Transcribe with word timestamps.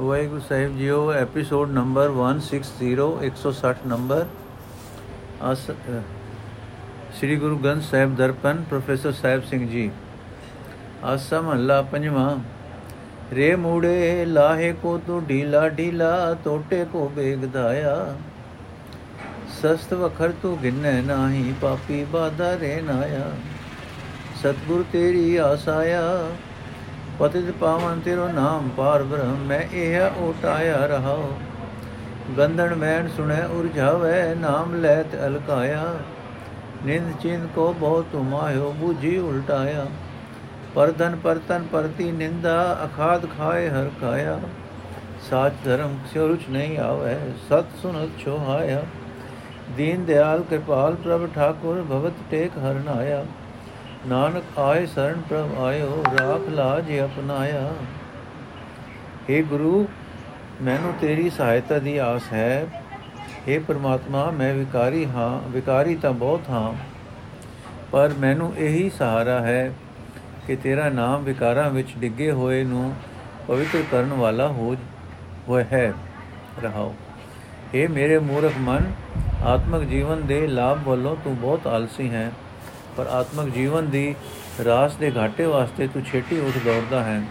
ਵਾਹਿਗੁਰੂ 0.00 0.40
ਸਾਹਿਬ 0.40 0.76
ਜੀਓ 0.78 1.12
episode 1.12 1.70
number 1.70 2.10
160 2.18 3.08
160 3.26 3.72
number 3.86 4.26
ਅਸ 5.52 5.70
ਅ, 5.70 6.00
ਸ੍ਰੀ 7.18 7.36
ਗੁਰੂ 7.36 7.56
ਗ੍ਰੰਥ 7.58 7.82
ਸਾਹਿਬ 7.82 8.16
ਦਰਪਨ 8.16 8.62
ਪ੍ਰੋਫੈਸਰ 8.68 9.12
ਸਾਹਿਬ 9.12 9.42
ਸਿੰਘ 9.42 9.68
ਜੀ। 9.68 9.90
ਆਸਾ 11.04 11.40
ਮਹੱਲਾ 11.40 11.82
ਪੰਜਵਾਂ। 11.82 12.36
ਰੇ 13.32 13.54
ਮੂੜੇ 13.56 14.24
ਲਾਹੇ 14.24 14.72
ਕੋ 14.72 15.00
ਤੂੰ 15.06 15.24
ਢੀਲਾ 15.24 15.68
ਢੀਲਾ 15.68 16.36
ਟੋਟੇ 16.44 16.84
ਕੋ 16.84 17.08
ਬੇਗਧਾਇਆ 17.16 18.16
ਸਸਤ 19.62 19.94
ਵਖਰ 19.94 20.32
ਤੂੰ 20.42 20.58
ਗਿਨੈ 20.62 21.02
ਨਾਹੀ 21.02 21.54
ਪਾਪੀ 21.60 22.04
ਬਾਧਾ 22.04 22.58
ਰੇ 22.58 22.80
ਨਾਇਆ। 22.80 23.30
ਸਤਗੁਰ 24.42 24.84
ਤੇਰੀ 24.92 25.36
ਆਸਾਇਆ 25.36 26.02
ਪਤਿਤ 27.18 27.50
ਪਾਵਨ 27.60 28.00
ਤੇਰੋ 28.00 28.28
ਨਾਮ 28.28 28.68
ਪਾਰ 28.76 29.02
ਬ੍ਰਹਮ 29.02 29.44
ਮੈਂ 29.46 29.60
ਇਹ 29.72 30.22
ਓਟਾਇਆ 30.22 30.86
ਰਹਾਉ 30.86 31.32
ਗੰਧਨ 32.38 32.74
ਮੈਣ 32.74 33.08
ਸੁਣੈ 33.08 33.42
ਉਰਝਾਵੈ 33.48 34.34
ਨਾਮ 34.34 34.74
ਲੈਤ 34.74 35.14
ਅਲਕਾਇਆ 35.26 35.82
ਨਿੰਦ 36.84 37.12
ਚਿੰਦ 37.22 37.46
ਕੋ 37.54 37.72
ਬਹੁ 37.72 38.02
ਤੁਮਾਇਓ 38.02 38.72
ਬੂਝੀ 38.80 39.16
ਉਲਟਾਇਆ 39.18 39.86
ਪਰਧਨ 40.74 41.16
ਪਰਤਨ 41.16 41.64
ਪਰਤੀ 41.72 42.10
ਨਿੰਦਾ 42.12 42.56
ਅਖਾਦ 42.84 43.26
ਖਾਏ 43.28 43.68
ਹਰ 43.68 43.90
ਕਾਇਆ 44.00 44.38
ਸਾਚ 45.30 45.52
ਧਰਮ 45.64 45.96
ਸਿਉ 46.12 46.26
ਰੁਚ 46.28 46.48
ਨਹੀਂ 46.48 46.78
ਆਵੈ 46.78 47.18
ਸਤ 47.48 47.76
ਸੁਨਤ 47.82 48.18
ਛੋਹਾਇਆ 48.18 48.82
ਦੀਨ 49.76 50.04
ਦਿਆਲ 50.04 50.42
ਕਿਰਪਾਲ 50.42 50.94
ਪ੍ਰਭ 50.94 51.26
ਠਾਕੁਰ 51.34 51.82
ਭਗਤ 51.90 52.14
ਟੇਕ 52.30 52.58
ਹਰਨ 52.58 52.88
ਆਇਆ 52.88 53.24
ਨਾਨਕ 54.07 54.59
ਆਏ 54.59 54.85
ਸਰਣ 54.85 55.21
ਪ੍ਰਭ 55.21 55.59
ਆਇਓ 55.61 56.03
ਰਾਖ 56.19 56.49
ਲਾਜ 56.49 56.91
ਅਪਨਾਇਆ 56.99 57.71
हे 59.29 59.41
ਗੁਰੂ 59.43 59.87
ਮੈਨੂੰ 60.61 60.93
ਤੇਰੀ 60.93 61.29
ਸਹਾਇਤਾ 61.29 61.79
ਦੀ 61.79 61.97
ਆਸ 61.97 62.31
ਹੈ 62.33 62.67
हे 63.47 63.59
ਪ੍ਰਮਾਤਮਾ 63.63 64.29
ਮੈਂ 64.31 64.53
ਵਿਕਾਰੀ 64.53 65.05
ਹਾਂ 65.05 65.29
ਵਿਕਾਰੀ 65.49 65.95
ਤਾਂ 65.95 66.11
ਬਹੁਤ 66.13 66.49
ਹਾਂ 66.49 66.71
ਪਰ 67.91 68.13
ਮੈਨੂੰ 68.19 68.53
ਇਹੀ 68.57 68.89
ਸਹਾਰਾ 68.89 69.39
ਹੈ 69.41 69.71
ਕਿ 70.47 70.55
ਤੇਰਾ 70.55 70.89
ਨਾਮ 70.89 71.23
ਵਿਕਾਰਾਂ 71.23 71.69
ਵਿੱਚ 71.69 71.93
ਡਿੱਗੇ 71.97 72.31
ਹੋਏ 72.31 72.63
ਨੂੰ 72.63 72.93
ਪਵਿੱਤਰ 73.47 73.83
ਕਰਨ 73.91 74.13
ਵਾਲਾ 74.13 74.47
ਹੋ 74.47 74.75
ਹੋਇਆ 75.47 75.65
ਹੈ 75.71 75.93
ਰਹਾਓ 76.63 76.93
हे 77.73 77.89
ਮੇਰੇ 77.89 78.17
ਮੂਰਖ 78.19 78.57
ਮਨ 78.59 78.91
ਆਤਮਿਕ 79.45 79.83
ਜੀਵਨ 79.83 80.25
ਦੇ 80.27 80.45
ਲਾਭ 80.47 80.87
ਵੱਲੋਂ 80.87 81.15
ਤੂੰ 81.15 81.35
ਬਹੁਤ 81.37 81.67
ਆਲਸੀ 81.67 82.09
ਹੈ 82.09 82.31
ਪਰ 82.96 83.06
ਆਤਮਿਕ 83.06 83.54
ਜੀਵਨ 83.54 83.90
ਦੀ 83.90 84.14
ਰਾਸ 84.64 84.96
ਦੇ 84.96 85.12
ਘਾਟੇ 85.16 85.44
ਵਾਸਤੇ 85.46 85.86
ਤੂੰ 85.86 86.02
ਛੇਤੀ 86.02 86.40
ਉੱਠ 86.40 86.58
ਦੌੜਦਾ 86.64 87.04
ਹੈ। 87.04 87.22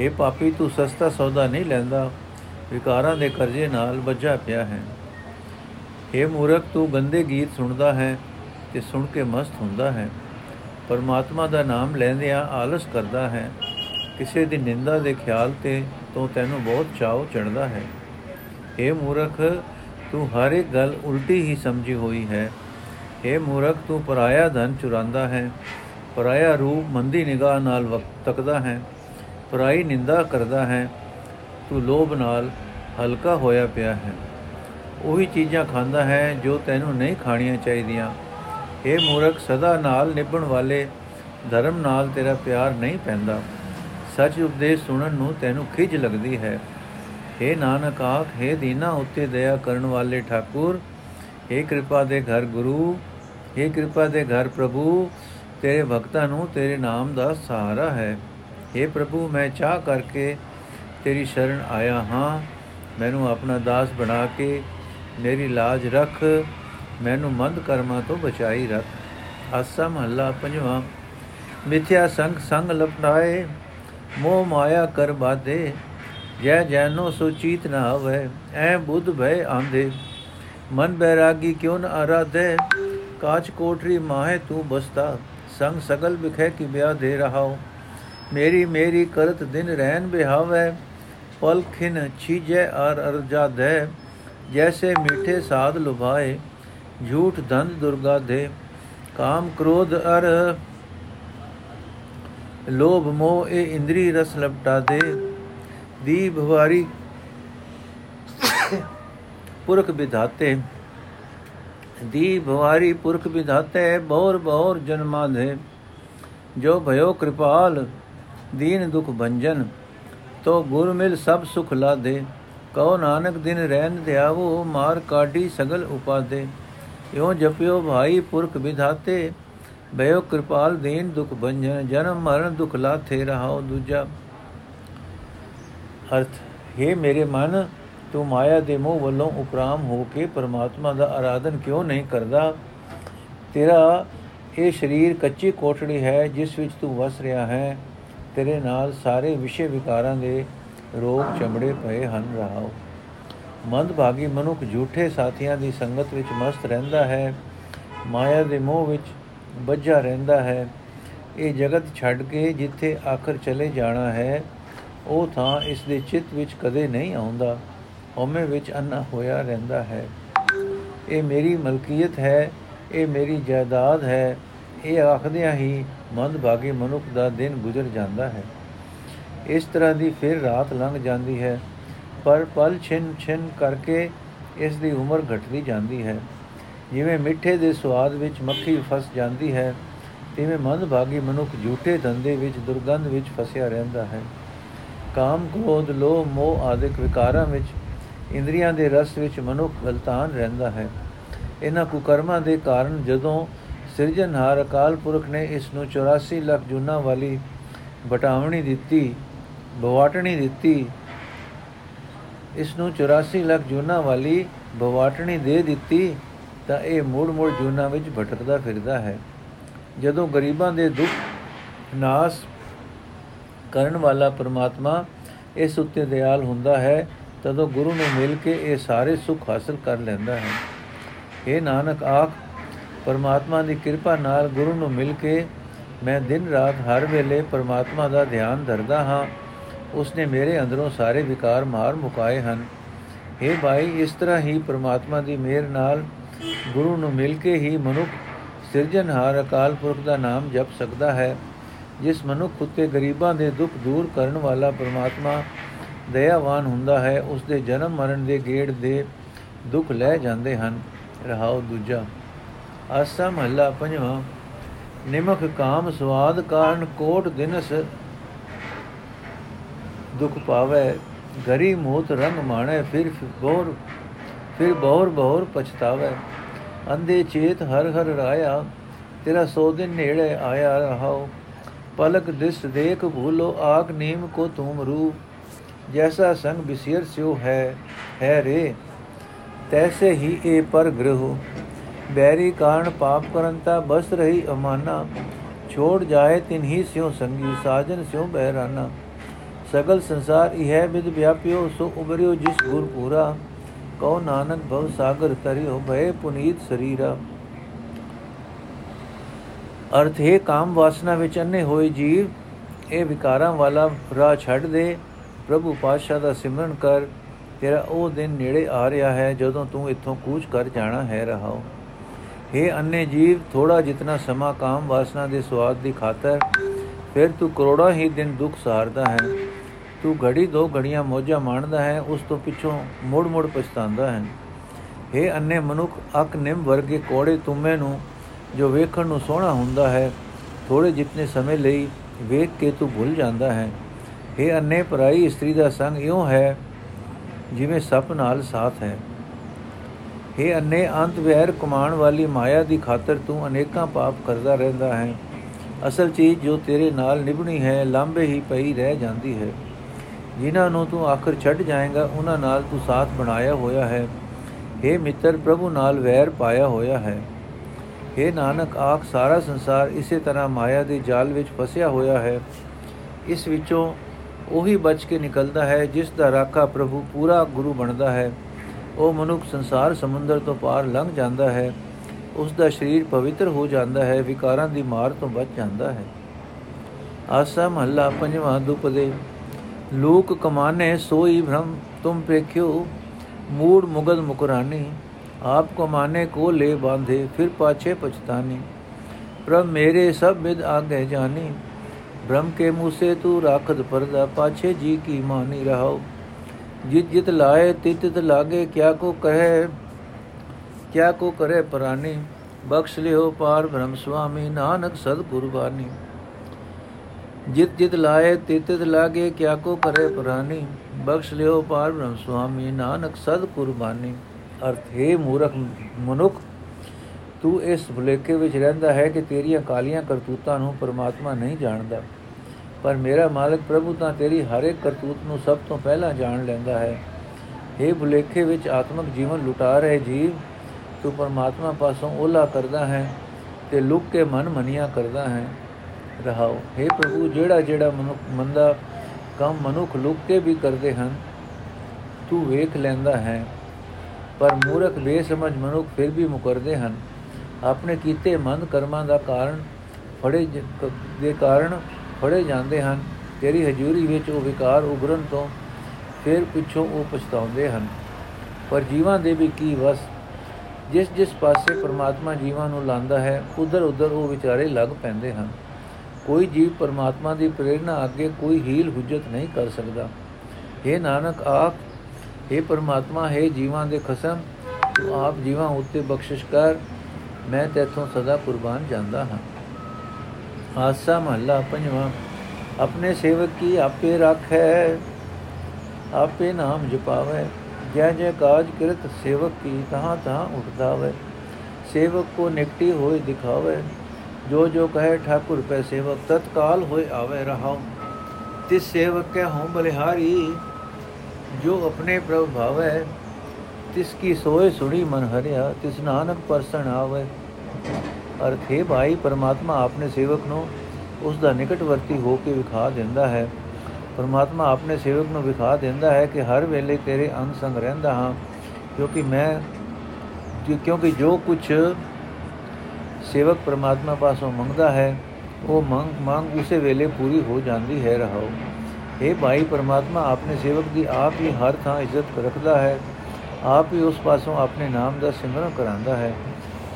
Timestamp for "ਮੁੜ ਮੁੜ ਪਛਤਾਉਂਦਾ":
333.04-334.10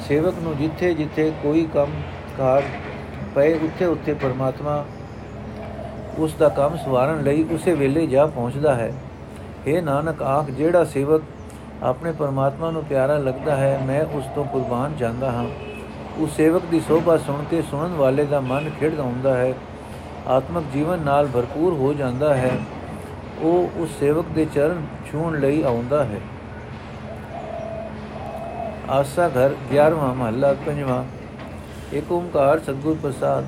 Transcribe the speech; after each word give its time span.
ਸੇਵਕ 0.08 0.34
ਨੂੰ 0.42 0.56
ਜਿੱਥੇ 0.56 0.94
ਜਿੱਥੇ 0.94 1.32
ਕੋਈ 1.42 1.68
ਕੰਮ 1.74 1.90
ਕਾਰ 2.38 2.62
ਪਏ, 3.34 3.54
ਉੱਥੇ 3.54 3.84
ਉੱਥੇ 3.84 4.14
ਪਰਮਾਤਮਾ 4.14 4.84
ਉਸ 6.18 6.34
ਦਾ 6.34 6.48
ਕੰਮ 6.48 6.76
ਸਵਾਰਨ 6.76 7.22
ਲਈ 7.22 7.44
ਉਸੇ 7.50 7.74
ਵੇਲੇ 7.74 8.06
ਜਾ 8.06 8.26
ਪਹੁੰਚਦਾ 8.26 8.74
ਹੈ। 8.74 8.92
ਇਹ 9.66 9.82
ਨਾਨਕ, 9.82 10.22
ਆਖ 10.22 10.50
ਜਿਹੜਾ 10.50 10.84
ਸੇਵਕ 10.84 11.22
ਆਪਣੇ 11.82 12.12
ਪਰਮਾਤਮਾ 12.12 12.70
ਨੂੰ 12.70 12.84
ਪਿਆਰਾ 12.84 13.18
ਲੱਗਦਾ 13.18 13.56
ਹੈ, 13.56 13.80
ਮੈਂ 13.86 14.04
ਉਸ 14.04 14.24
ਤੋਂ 14.34 14.44
ਕੁਰਬਾਨ 14.44 14.96
ਜਾਂਦਾ 14.96 15.30
ਹਾਂ। 15.30 15.46
ਉਸ 16.18 16.36
ਸੇਵਕ 16.36 16.62
ਦੀ 16.70 16.80
ਸੋਭਾ 16.80 17.16
ਸੁਣ 17.16 17.44
ਕੇ 17.50 17.62
ਸੁਣਨ 17.62 17.94
ਵਾਲੇ 17.94 18.24
ਦਾ 18.24 18.40
ਮਨ 18.40 18.70
ਖਿੜ 18.80 19.00
ਆਉਂਦਾ 19.00 19.36
ਹੈ। 19.36 19.54
ਆਤਮਿਕ 20.28 20.64
ਜੀਵਨ 20.74 20.98
ਨਾਲ 20.98 21.26
ਭਰਪੂਰ 21.26 21.72
ਹੋ 21.72 21.94
ਜਾਂਦਾ 21.94 22.34
ਹੈ। 22.34 22.50
ਉਹ 23.40 23.70
ਉਸ 23.76 23.88
ਸੇਵਕ 24.00 24.26
ਦੇ 24.34 24.44
ਚਰਨ 24.44 24.86
ਛੂਣ 25.12 25.40
ਲਈ 25.40 25.62
ਆਉਂਦਾ 25.62 26.04
ਹੈ। 26.04 26.20
ਆਸਾ 28.90 29.28
ਘਰ 29.28 29.54
11ਵਾਂ 29.70 30.14
ਮਹੱਲਾ 30.14 30.52
ਪੰਜਵਾਂ। 30.66 31.02
ਏਕ 31.94 32.10
ਓੰਕਾਰ 32.12 32.58
ਸਤਗੁਰ 32.58 32.96
ਪ੍ਰਸਾਦ 33.02 33.44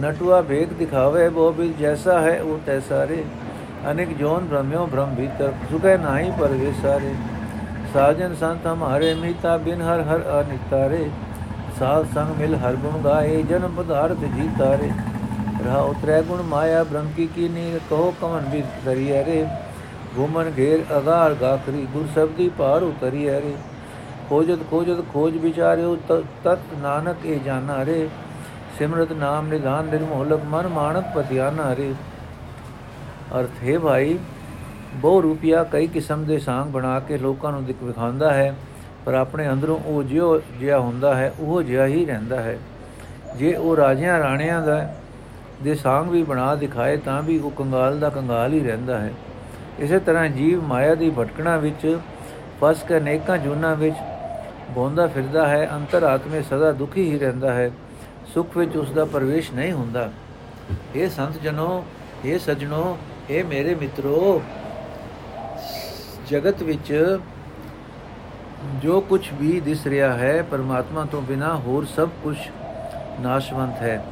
ਨਟਵਾ 0.00 0.40
ਭੇਗ 0.42 0.72
ਦਿਖਾਵੇ 0.78 1.28
ਬੋ 1.28 1.50
ਬਿਲ 1.52 1.72
ਜੈਸਾ 1.78 2.18
ਹੈ 2.20 2.40
ਉਹ 2.42 2.58
ਤੈਸਾ 2.66 3.06
ਰੇ। 3.06 3.22
ਅਨੇਕ 3.90 4.16
ਜੋਨ 4.18 4.46
ਭ੍ਰਮਿਓ 4.46 4.86
ਭ੍ਰਮ 4.86 5.14
ਭੀਤਰ, 5.14 5.52
ਸੁਖੈ 5.70 5.96
ਨਾਹੀ 5.96 6.30
ਪਰ 6.40 6.52
ਵਿਸਾਰੇ 6.52 7.14
ਸਾਜਨ 7.92 8.34
ਸੰਤ 8.34 8.66
ਹਮਾਰੇ 8.66 9.14
ਮੀਤਾ 9.14 9.56
ਬਿਨ 9.56 9.82
ਹਰ 9.82 10.00
ਹਰ 10.02 10.22
ਅਨਿਤਾਰੇ 10.40 11.08
ਸਾਧ 11.78 12.06
ਸੰਗ 12.14 12.36
ਮਿਲ 12.38 12.54
ਹਰ 12.54 12.76
ਗੁਣ 12.76 12.98
ਗਾਏ, 13.04 13.42
ਜਨਮ 13.42 13.74
ਪਦਾਰਥ 13.76 14.24
ਜੀਤਾਰੇ 14.36 14.90
ਰਹਾ 15.64 15.80
ਉਤਰੈ 15.82 16.20
ਗੁਣ 16.22 16.42
ਮਾਇਆ 16.42 16.82
ਬ੍ਰਹਮ 16.84 17.08
ਕੀ 17.16 17.26
ਕੀਨੀ 17.26 17.78
ਕਹੋ 17.90 18.12
ਕਮਨ 18.20 18.48
ਵੀ 18.52 18.62
ਕਰੀਐ 18.84 19.24
ਰੇ। 19.24 19.44
ਘੁਮਨ 20.18 20.50
ਘੇਰ 20.58 20.84
ਅਗਾਰ 20.98 21.34
ਗਾਖਰੀ, 21.34 21.86
ਗੁਰ 21.92 22.06
ਸਬਦੀ 22.14 22.48
ਪਾਰ 22.48 22.82
ਉਤਰੀਐ 22.82 23.40
ਰੇ। 23.40 23.54
ਖੋਜਤ 24.28 24.58
ਖੋਜਤ 24.70 25.04
ਖੋਜ 25.12 25.36
ਵਿਚਾਰਿਓ 25.36 25.96
ਤਤ 26.44 26.58
ਨਾਨਕ 26.78 27.24
ਇਹ 27.26 27.40
ਜਾਣਾ 27.40 27.84
ਰੇ। 27.84 28.08
ਸਿਮਰਤ 28.78 29.12
ਨਾਮ 29.12 29.46
ਨਿਧਾਨ 29.48 29.84
ਨਿਰਮੋਲਕ 29.84 30.40
ਮਨ 30.44 30.66
ਮਾਨਕ 30.68 31.04
ਪਤਿਆਨਾ 31.14 31.74
ਰੇ। 31.76 31.92
ਅਰਥ 33.38 33.62
ਹੈ 33.64 33.78
ਭਾਈ, 33.78 34.18
ਬਹੁ 34.94 35.22
ਰੂਪਿਆ 35.22 35.62
ਕਈ 35.64 35.86
ਕਿਸਮ 35.86 36.24
ਦੇ 36.24 36.38
ਸਾੰਗ 36.38 36.70
ਬਣਾ 36.72 36.98
ਕੇ 37.00 37.18
ਲੋਕਾਂ 37.18 37.52
ਨੂੰ 37.52 37.64
ਦਿਖ 37.64 37.82
ਵਿਖਾਉਂਦਾ 37.82 38.32
ਹੈ, 38.34 38.54
ਪਰ 39.04 39.14
ਆਪਣੇ 39.14 39.48
ਅੰਦਰੋਂ 39.48 39.78
ਉਹ 39.86 40.02
ਜਿਉ 40.02 40.40
ਜਿਹਾ 40.60 40.78
ਹੁੰਦਾ 40.78 41.14
ਹੈ, 41.14 41.32
ਉਹ 41.40 41.62
ਜਿਹਾ 41.62 41.86
ਹੀ 41.86 42.04
ਰਹਿੰਦਾ 42.06 42.40
ਹੈ। 42.40 42.58
ਜੇ 43.36 43.54
ਉਹ 43.54 43.76
ਰਾਜਿਆਂ 43.76 44.18
ਰਾਣਿਆਂ 44.18 44.60
ਦਾ 44.62 44.94
ਦੇ 45.62 45.74
ਸਾੰਗ 45.74 46.10
ਵੀ 46.10 46.22
ਬਣਾ 46.22 46.54
ਦਿਖਾਏ, 46.54 46.96
ਤਾਂ 46.96 47.22
ਵੀ 47.22 47.38
ਉਹ 47.38 47.50
ਕੰਗਾਲ 47.50 47.98
ਦਾ 47.98 48.08
ਕੰਗਾਲ 48.08 48.52
ਹੀ 48.52 48.60
ਰਹਿੰਦਾ 48.60 48.98
ਹੈ। 48.98 49.12
ਇਸੇ 49.78 49.98
ਤਰ੍ਹਾਂ 49.98 50.28
ਜੀਵ 50.28 50.62
ਮਾਇਆ 50.62 50.94
ਦੀ 50.94 51.10
ਭਟਕਣਾ 51.10 51.56
ਵਿੱਚ, 51.56 51.98
ਫਸ 52.60 52.82
ਕੇ 52.82 53.00
ਨੇਕਾਂ 53.00 53.38
ਜੁਨਾ 53.38 53.74
ਵਿੱਚ 53.74 53.96
ਬੋਂਦਾ 54.70 55.06
ਫਿਰਦਾ 55.06 55.46
ਹੈ 55.48 55.68
ਅੰਤਰ 55.74 56.02
ਆਤਮੇ 56.02 56.42
ਸਦਾ 56.42 56.72
ਦੁਖੀ 56.72 57.10
ਹੀ 57.10 57.18
ਰਹਿੰਦਾ 57.18 57.52
ਹੈ, 57.52 57.70
ਸੁਖ 58.34 58.56
ਵਿੱਚ 58.56 58.76
ਉਸ 58.76 58.90
ਦਾ 58.90 59.04
ਪ੍ਰਵੇਸ਼ 59.04 59.52
ਨਹੀਂ 59.52 59.72
ਹੁੰਦਾ। 59.72 60.10
ਇਹ 60.94 61.08
ਸੰਤ 61.08 61.40
ਜਨੋ 61.42 61.84
ਇਹ 62.24 62.38
ਸਜਣੋ 62.38 62.96
ਇਹ 63.30 63.44
ਮੇਰੇ 63.44 63.74
ਮਿੱਤਰੋ, 63.74 64.40
ਜਗਤ 66.30 66.62
ਵਿੱਚ 66.62 67.18
ਜੋ 68.82 69.00
ਕੁਝ 69.00 69.20
ਵੀ 69.34 69.60
ਦਿਸ 69.60 69.86
ਰਿਹਾ 69.86 70.12
ਹੈ, 70.12 70.42
ਪਰਮਾਤਮਾ 70.42 71.04
ਤੋਂ 71.04 71.22
ਬਿਨਾ 71.22 71.54
ਹੋਰ 71.56 71.84
ਸਭ 71.86 72.08
ਕੁਝ 72.22 72.36
ਨਾਸ਼ਵੰਤ 73.20 73.82
ਹੈ। 73.82 74.04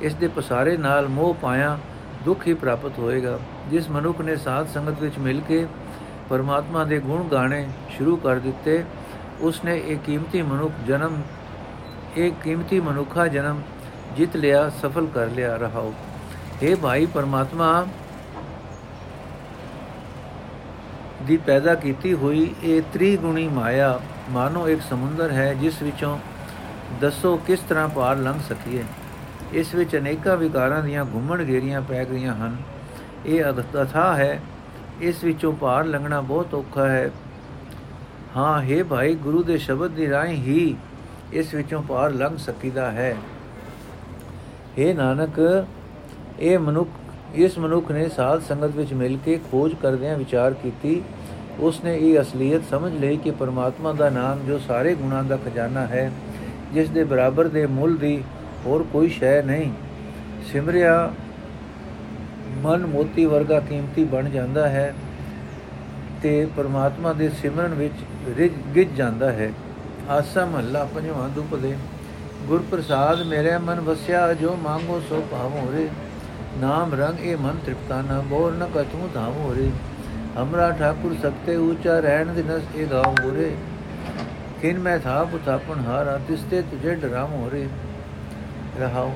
ਇਸ 0.00 0.14
ਦੇ 0.14 0.28
ਪਸਾਰੇ 0.28 0.76
ਨਾਲ 0.76 1.08
ਮੋਹ 1.08 1.34
ਪਾਇਆ, 1.34 1.78
ਦੁੱਖ 2.24 2.46
ਹੀ 2.46 2.54
ਪ੍ਰਾਪਤ 2.54 2.98
ਹੋਏਗਾ। 2.98 3.38
ਜਿਸ 3.70 3.88
ਮਨੁੱਖ 3.90 4.20
ਨੇ 4.20 4.36
ਸਾਧ 4.36 4.66
ਸੰਗਤ 4.74 5.00
ਵਿੱਚ 5.00 5.18
ਮਿਲ 5.18 5.40
ਕੇ 5.40 5.66
ਪਰਮਾਤਮਾ 6.30 6.84
ਦੇ 6.84 6.98
ਗੁਣ 6.98 7.28
ਗਾਣੇ 7.28 7.66
ਸ਼ੁਰੂ 7.90 8.16
ਕਰ 8.16 8.38
ਦਿੱਤੇ 8.38 8.82
ਉਸਨੇ 9.40 9.82
ਇਹ 9.86 9.96
ਕੀਮਤੀ 9.96 10.42
ਮਨੁੱਖ 10.42 10.74
ਜਨਮ, 10.86 11.22
ਇਹ 12.16 12.32
ਕੀਮਤੀ 12.44 12.80
ਮਨੁੱਖਾ 12.80 13.26
ਜਨਮ 13.26 13.62
ਜਿੱਤ 14.16 14.36
ਲਿਆ, 14.36 14.70
ਸਫਲ 14.70 15.06
ਕਰ 15.14 15.26
ਲਿਆ, 15.26 15.56
ਰਹਾਓ। 15.56 15.94
हे 16.62 16.76
ਭਾਈ 16.76 17.06
ਪਰਮਾਤਮਾ, 17.06 17.86
ਦੀ 21.26 21.36
ਪੈਦਾ 21.36 21.74
ਕੀਤੀ 21.74 22.14
ਹੋਈ 22.14 22.54
ਇਹ 22.62 22.82
ਤ੍ਰਿਗੁਣੀ 22.92 23.48
ਮਾਇਆ, 23.48 24.00
ਮਾਨੋ 24.30 24.68
ਇੱਕ 24.68 24.80
ਸਮੁੰਦਰ 24.90 25.32
ਹੈ, 25.32 25.54
ਜਿਸ 25.54 25.82
ਵਿੱਚੋਂ 25.82 26.18
ਦੱਸੋ 27.00 27.36
ਕਿਸ 27.36 27.58
ਤਰ੍ਹਾਂ 27.58 27.88
ਪਾਰ 27.88 28.16
ਲੰਘ 28.16 28.40
ਸਕੀਏ। 28.48 28.84
ਇਸ 29.52 29.74
ਵਿੱਚ 29.74 29.96
ਅਨੇਕਾਂ 29.96 30.36
ਵਿਕਾਰਾਂ 30.36 30.82
ਦੀਆਂ 30.82 31.04
ਘੁੰਮਣ 31.04 31.46
ਘੇਰੀਆਂ 31.46 31.80
ਪੈ 31.80 32.04
ਗਈਆਂ 32.04 32.34
ਹਨ। 32.34 32.56
ਇਹ 33.26 33.44
ਅਥਾ 33.82 34.14
ਹੈ। 34.14 34.40
ਇਸ 35.00 35.24
ਵਿੱਚੋਂ 35.24 35.52
ਪਾਰ 35.52 35.84
ਲੰਘਣਾ 35.84 36.20
ਬਹੁਤ 36.20 36.54
ਔਖਾ 36.54 36.88
ਹੈ। 36.88 37.10
ਹਾਂ 38.36 38.62
हे 38.62 38.84
ਭਾਈ, 38.84 39.14
ਗੁਰੂ 39.14 39.42
ਦੇ 39.42 39.58
ਸ਼ਬਦ 39.58 39.90
ਦੀ 39.90 40.08
ਰਾਹੀਂ 40.10 40.36
ਹੀ 40.36 40.76
ਇਸ 41.32 41.54
ਵਿੱਚੋਂ 41.54 41.82
ਪਾਰ 41.82 42.10
ਲੰਘ 42.10 42.36
ਸਕੀਦਾ 42.36 42.90
ਹੈ। 42.90 43.16
हे 44.78 44.94
ਨਾਨਕ, 44.96 45.66
ਇਹ 46.40 46.58
ਮਨੁੱਖ, 46.58 46.88
ਇਸ 47.34 47.58
ਮਨੁੱਖ 47.58 47.90
ਨੇ 47.90 48.08
ਸਾਧ 48.08 48.42
ਸੰਗਤ 48.42 48.76
ਵਿੱਚ 48.76 48.92
ਮਿਲ 48.92 49.18
ਕੇ 49.24 49.38
ਖੋਜ 49.50 49.74
ਕਰਦਿਆਂ 49.82 50.16
ਵਿਚਾਰ 50.18 50.54
ਕੀਤੀ। 50.54 51.02
ਉਸ 51.60 51.84
ਨੇ 51.84 51.96
ਇਹ 51.96 52.20
ਅਸਲੀਅਤ 52.20 52.62
ਸਮਝ 52.70 52.92
ਲਈ 52.92 53.16
ਕਿ 53.16 53.30
ਪਰਮਾਤਮਾ 53.30 53.92
ਦਾ 53.92 54.08
ਨਾਮ 54.10 54.46
ਜੋ 54.46 54.58
ਸਾਰੇ 54.58 54.94
ਗੁਣਾਂ 54.94 55.24
ਦਾ 55.24 55.36
ਖਜ਼ਾਨਾ 55.36 55.86
ਹੈ, 55.86 56.10
ਜਿਸ 56.72 56.88
ਦੇ 56.88 57.04
ਬਰਾਬਰ 57.04 57.48
ਦੇ 57.48 57.66
ਮੁੱਲ 57.66 57.96
ਦੀ 57.96 58.22
ਹੋਰ 58.66 58.84
ਕੋਈ 58.92 59.08
ਸ਼ੈ 59.08 59.42
ਨਹੀਂ। 59.42 59.70
ਸਿਮਰਿਆ 60.52 61.12
ਮਨ 62.62 62.86
ਮੋਤੀ 62.86 63.24
ਵਰਗਾ 63.24 63.60
ਕੀਮਤੀ 63.60 64.04
ਬਣ 64.04 64.28
ਜਾਂਦਾ 64.28 64.68
ਹੈ 64.68 64.94
ਤੇ 66.22 66.46
ਪਰਮਾਤਮਾ 66.56 67.12
ਦੇ 67.12 67.28
ਸਿਮਰਨ 67.28 67.74
ਵਿੱਚ 67.74 67.94
ਰਿਜ 68.28 68.52
ਗਿਜ 68.74 68.92
ਜਾਂਦਾ 68.96 69.30
ਹੈ। 69.32 69.52
ਆਸਾ 70.10 70.44
ਮਹੱਲਾ 70.44 70.84
ਪੰਜਵਾਂ 70.94 71.28
ਦੁਪਦੇ 71.28 71.76
ਗੁਰ 72.48 72.62
ਪ੍ਰਸਾਦ 72.70 73.22
ਮੇਰੇ 73.22 73.56
ਮਨ 73.58 73.80
ਵਸਿਆ, 73.80 74.32
ਜੋ 74.34 74.56
ਮੰਗੋ 74.62 75.00
ਸੋ 75.08 75.22
ਪਾਵੋ 75.32 75.70
ਰੇ। 75.72 75.88
ਨਾਮ 76.60 76.94
ਰੰਗ 76.94 77.20
ਇਹ 77.20 77.36
ਮਨ 77.36 77.58
ਤ੍ਰਿਪਤਾ 77.64 78.00
ਨਾ 78.02 78.20
ਬੋਰ 78.28 78.52
ਨ 78.52 78.66
ਕਥੂ 78.74 79.08
ਧਾਵੋ 79.14 79.54
ਰੇ। 79.54 79.70
ਹਮਰਾ 80.36 80.70
ਠਾਕੁਰ 80.70 81.14
ਸਕਤੇ 81.22 81.56
ਉੱਚਾ 81.56 81.98
ਰਹਿਣ 82.00 82.32
ਦੇ 82.34 82.42
ਨਸ 82.42 82.76
ਇਹ 82.76 82.86
ਗਾਉ 82.86 83.14
ਹੋਰੇ 83.22 83.54
ਕਿਨ 84.60 84.78
ਮੈਂ 84.78 84.98
ਥਾ 84.98 85.22
ਪੁਤਾਪਨ 85.24 85.80
ਹਾਰਾ, 85.80 86.18
ਤਿਸਤੇ 86.18 86.62
ਤੁਝੇ 86.62 86.94
ਡਰਾਮ 86.94 87.32
ਹੋਰੇ 87.32 87.66
ਰਹਾਉ, 88.80 89.10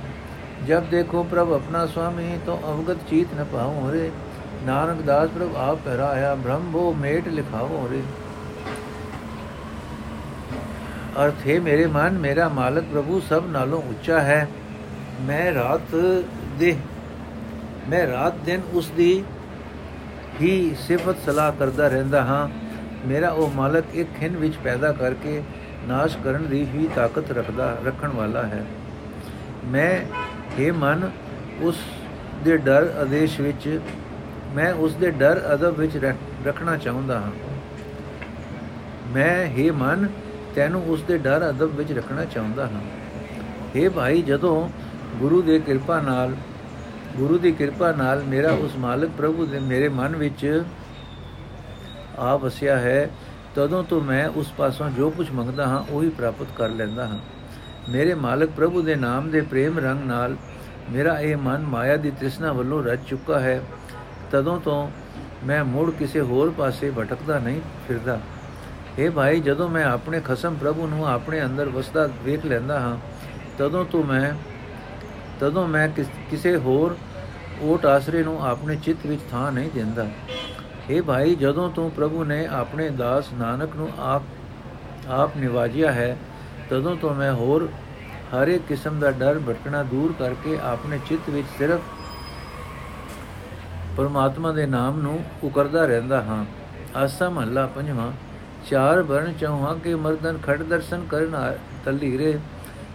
ਜਬ 0.67 0.89
ਦੇਖੋ 0.91 1.23
ਪ੍ਰਭ 1.23 1.53
ਆਪਣਾ 1.53 1.85
ਸੁਆਮੀ, 1.87 2.39
ਤੋ 2.47 2.59
ਅਵਗਤ 2.65 3.09
ਚੀਤ 3.11 3.35
ਨ 3.35 3.45
ਪਾਉ 3.45 3.73
ਹੋਰੇ 3.75 4.11
ਨਾਨਕ 4.67 5.03
ਦਾਸ 5.03 5.31
ਪ੍ਰਭ 5.31 5.57
ਆਪ 5.59 5.79
ਪਹਿਰਾਇਆ, 5.85 6.35
ਬ੍ਰਹਮ 6.35 6.71
ਭੋ 6.73 6.93
ਮੇਟ 6.93 7.29
ਲਿਖਾਉ 7.29 7.69
ਹੋਰੇ 7.69 8.03
ਅਰਥ, 11.25 11.35
ਹੈ 11.49 11.61
ਮੇਰੇ 11.61 11.87
ਮਨ, 11.87 12.19
ਮੇਰਾ 12.19 12.49
ਮਾਲਕ 12.49 12.85
ਪ੍ਰਭੂ, 12.93 13.21
ਸਭ 13.21 13.43
ਨਾਲੋਂ 13.47 13.83
ਉੱਚਾ 13.83 14.21
ਹੈ। 14.21 14.49
ਮੈਂ 15.21 15.55
ਰਾਤ 15.55 15.97
ਦੇ, 16.59 16.77
ਮੈਂ 17.89 18.07
ਰਾਤ 18.07 18.35
ਦਿਨ 18.37 18.61
ਉਸ 18.73 18.91
ਦੀ 18.91 19.25
ਹੀ 20.43 20.77
ਸਿਫਤ 20.81 21.17
ਸਲਾਹ 21.27 21.53
ਕਰਦਾ 21.53 21.89
ਰਹਿੰਦਾ 21.89 22.25
ਹਾਂ। 22.25 22.49
ਮੇਰਾ 23.09 23.29
ਉਹ 23.29 23.51
ਮਾਲਕ 23.51 23.85
ਇੱਕ 23.95 24.09
ਖਿੰ 24.21 24.37
ਵਿੱਚ 24.37 24.55
ਪੈਦਾ 24.65 24.93
ਕਰਕੇ 24.93 25.43
ਨਾਸ਼ 25.89 26.17
ਕਰਨ 26.25 26.47
ਦੀ 26.47 26.69
ਵੀ 26.73 26.89
ਤਾਕਤ 26.95 27.31
ਰੱਖਦਾ, 27.31 27.79
ਰੱਖਣ 27.87 28.09
ਵਾਲਾ 28.09 28.43
ਹੈ। 28.43 28.65
ਮੈਂ 29.65 30.01
ਇਹ 30.59 30.73
ਮਨ, 30.73 31.11
ਉਸ 31.61 31.79
ਦੇ 32.45 32.57
ਡਰ 32.57 32.95
ਆਦੇਸ਼ 33.01 33.41
ਵਿੱਚ, 33.41 33.81
ਮੈਂ 34.55 34.75
ਉਸ 34.75 34.95
ਦੇ 34.95 35.11
ਡਰ 35.11 35.55
ਅਦਬ 35.55 35.75
ਵਿੱਚ 35.79 36.15
ਰੱਖਣਾ 36.47 36.77
ਚਾਹੁੰਦਾ 36.77 37.21
ਹਾਂ। 37.21 37.31
ਮੈਂ 39.07 39.47
ਇਹ 39.47 39.73
ਮਨ 39.73 40.09
ਤੈਨੂੰ 40.57 40.83
ਉਸ 40.85 41.03
ਦੇ 41.03 41.19
ਡਰ 41.19 41.49
ਅਦਬ 41.51 41.75
ਵਿੱਚ 41.77 41.93
ਰੱਖਣਾ 41.93 42.25
ਚਾਹੁੰਦਾ 42.25 42.67
ਹਾਂ। 42.67 42.81
ਇਹ 43.77 43.91
ਭਾਈ, 43.91 44.23
ਜਦੋਂ 44.23 44.69
ਗੁਰੂ 45.17 45.43
ਦੇ 45.43 45.59
ਕਿਰਪਾ 45.59 46.01
ਨਾਲ, 46.01 46.35
ਗੁਰੂ 47.17 47.39
ਦੀ 47.39 47.53
ਕਿਰਪਾ 47.53 47.93
ਨਾਲ 47.93 48.23
ਮੇਰਾ 48.23 48.51
ਉਸ 48.51 48.77
ਮਾਲਕ 48.77 49.11
ਪ੍ਰਭੂ 49.19 49.47
ਦੇ 49.47 49.59
ਮੇਰੇ 49.59 49.89
ਮਨ 49.89 50.17
ਵਿੱਚ 50.17 50.65
ਆ 52.19 52.37
ਵਸਿਆ 52.37 52.79
ਹੈ, 52.79 53.11
ਤਦੋਂ 53.55 53.83
ਤੋਂ 53.85 54.01
ਮੈਂ 54.01 54.29
ਉਸ 54.29 54.53
ਪਾਸੋਂ 54.53 54.91
ਜੋ 54.91 55.11
ਕੁਝ 55.11 55.31
ਮੰਗਦਾ 55.31 55.67
ਹਾਂ, 55.67 55.85
ਉਹ 55.91 56.03
ਹੀ 56.03 56.09
ਪ੍ਰਾਪਤ 56.09 56.47
ਕਰ 56.57 56.69
ਲੈਂਦਾ 56.69 57.07
ਹਾਂ। 57.07 57.19
ਮੇਰੇ 57.89 58.15
ਮਾਲਕ 58.15 58.51
ਪ੍ਰਭੂ 58.51 58.83
ਦੇ 58.83 58.95
ਨਾਮ 58.95 59.31
ਦੇ 59.31 59.41
ਪ੍ਰੇਮ 59.41 59.79
ਰੰਗ 59.79 60.05
ਨਾਲ 60.05 60.37
ਮੇਰਾ 60.91 61.19
ਇਹ 61.21 61.37
ਮਨ 61.37 61.63
ਮਾਇਆ 61.63 61.97
ਦੀ 61.97 62.11
ਤ੍ਰਿਸ਼ਨਾ 62.11 62.53
ਵੱਲੋਂ 62.53 62.83
ਰਜ 62.85 62.99
ਚੁੱਕਾ 63.07 63.41
ਹੈ, 63.41 63.61
ਤਦੋਂ 64.31 64.61
ਤੋਂ 64.61 64.91
ਮੈਂ 65.45 65.65
ਮੁੜ 65.65 65.91
ਕਿਸੇ 65.91 66.21
ਹੋਰ 66.21 66.51
ਪਾਸੇ 66.51 66.91
ਭਟਕਦਾ 66.91 67.39
ਨਹੀਂ 67.39 67.61
ਫਿਰਦਾ। 67.89 68.21
हे 68.99 69.11
ਭਾਈ, 69.13 69.41
ਜਦੋਂ 69.41 69.69
ਮੈਂ 69.69 69.85
ਆਪਣੇ 69.85 70.21
ਖਸਮ 70.21 70.55
ਪ੍ਰਭੂ 70.55 70.87
ਨੂੰ 70.87 71.07
ਆਪਣੇ 71.09 71.45
ਅੰਦਰ 71.45 71.69
ਵਸਦਾ 71.69 72.09
ਵੇਖ 72.25 72.45
ਲੈਂਦਾ 72.47 72.79
ਹਾਂ, 72.81 72.97
ਤਦੋਂ 73.59 73.85
ਤੋਂ 73.85 74.03
ਮੈਂ, 74.05 74.33
ਤਦੋਂ 75.41 75.67
ਮੈਂ 75.69 75.89
ਕਿਸੇ 76.31 76.57
ਹੋਰ 76.57 76.97
ਓਟ 77.63 77.87
ਆਸਰੇ 77.87 78.23
ਨੂੰ 78.23 78.47
ਆਪਣੇ 78.47 78.77
ਚਿੱਤ 78.77 79.07
ਵਿੱਚ 79.07 79.23
ਥਾਂ 79.31 79.51
ਨਹੀਂ 79.53 79.71
ਦਿੰਦਾ। 79.75 80.07
हे 80.91 81.03
ਭਾਈ, 81.05 81.35
ਜਦੋਂ 81.35 81.71
ਤੂੰ 81.71 81.91
ਪ੍ਰਭੂ 81.91 82.25
ਨੇ 82.25 82.47
ਆਪਣੇ 82.47 82.89
ਦਾਸ 82.91 83.33
ਨਾਨਕ 83.33 83.77
ਨੂੰ 83.77 83.89
ਆਪ 83.99 84.23
ਆਪ 85.11 85.37
ਨਿਵਾਜਿਆ 85.37 85.93
ਹੈ, 85.93 86.17
ਤਦੋਂ 86.71 86.97
ਤੋਂ 86.97 87.15
ਮੈਂ 87.15 87.33
ਹੋਰ 87.33 87.69
ਹਰ 88.33 88.49
ਇੱਕ 88.49 88.67
ਕਿਸਮ 88.69 88.99
ਦਾ 89.01 89.11
ਡਰ, 89.11 89.39
ਭਟਕਣਾ 89.39 89.83
ਦੂਰ 89.83 90.15
ਕਰਕੇ 90.19 90.59
ਆਪਣੇ 90.63 90.99
ਚਿੱਤ 91.07 91.31
ਵਿੱਚ 91.31 91.47
ਸਿਰਫ 91.59 91.81
ਪਰਮਾਤਮਾ 93.97 94.53
ਦੇ 94.53 94.67
ਨਾਮ 94.67 95.01
ਨੂੰ 95.01 95.19
ਉਕਰਦਾ 95.45 95.85
ਰਹਿੰਦਾ 95.87 96.21
ਹਾਂ। 96.23 96.45
ਆਸਾ 96.97 97.29
ਮਹੱਲਾ 97.29 97.67
ਪੰਜਵਾਂ। 97.67 98.13
ਚਾਰ 98.67 99.03
ਵਰਣ 99.03 99.33
ਚੌਹਾਂ 99.33 99.75
ਕੇ 99.75 99.95
ਮਰਦਨ 99.95 100.39
ਖੜ 100.43 100.63
ਦਰਸ਼ਨ 100.63 101.05
ਕਰਨ 101.11 101.57
ਤਲੀਰੇ 101.85 102.39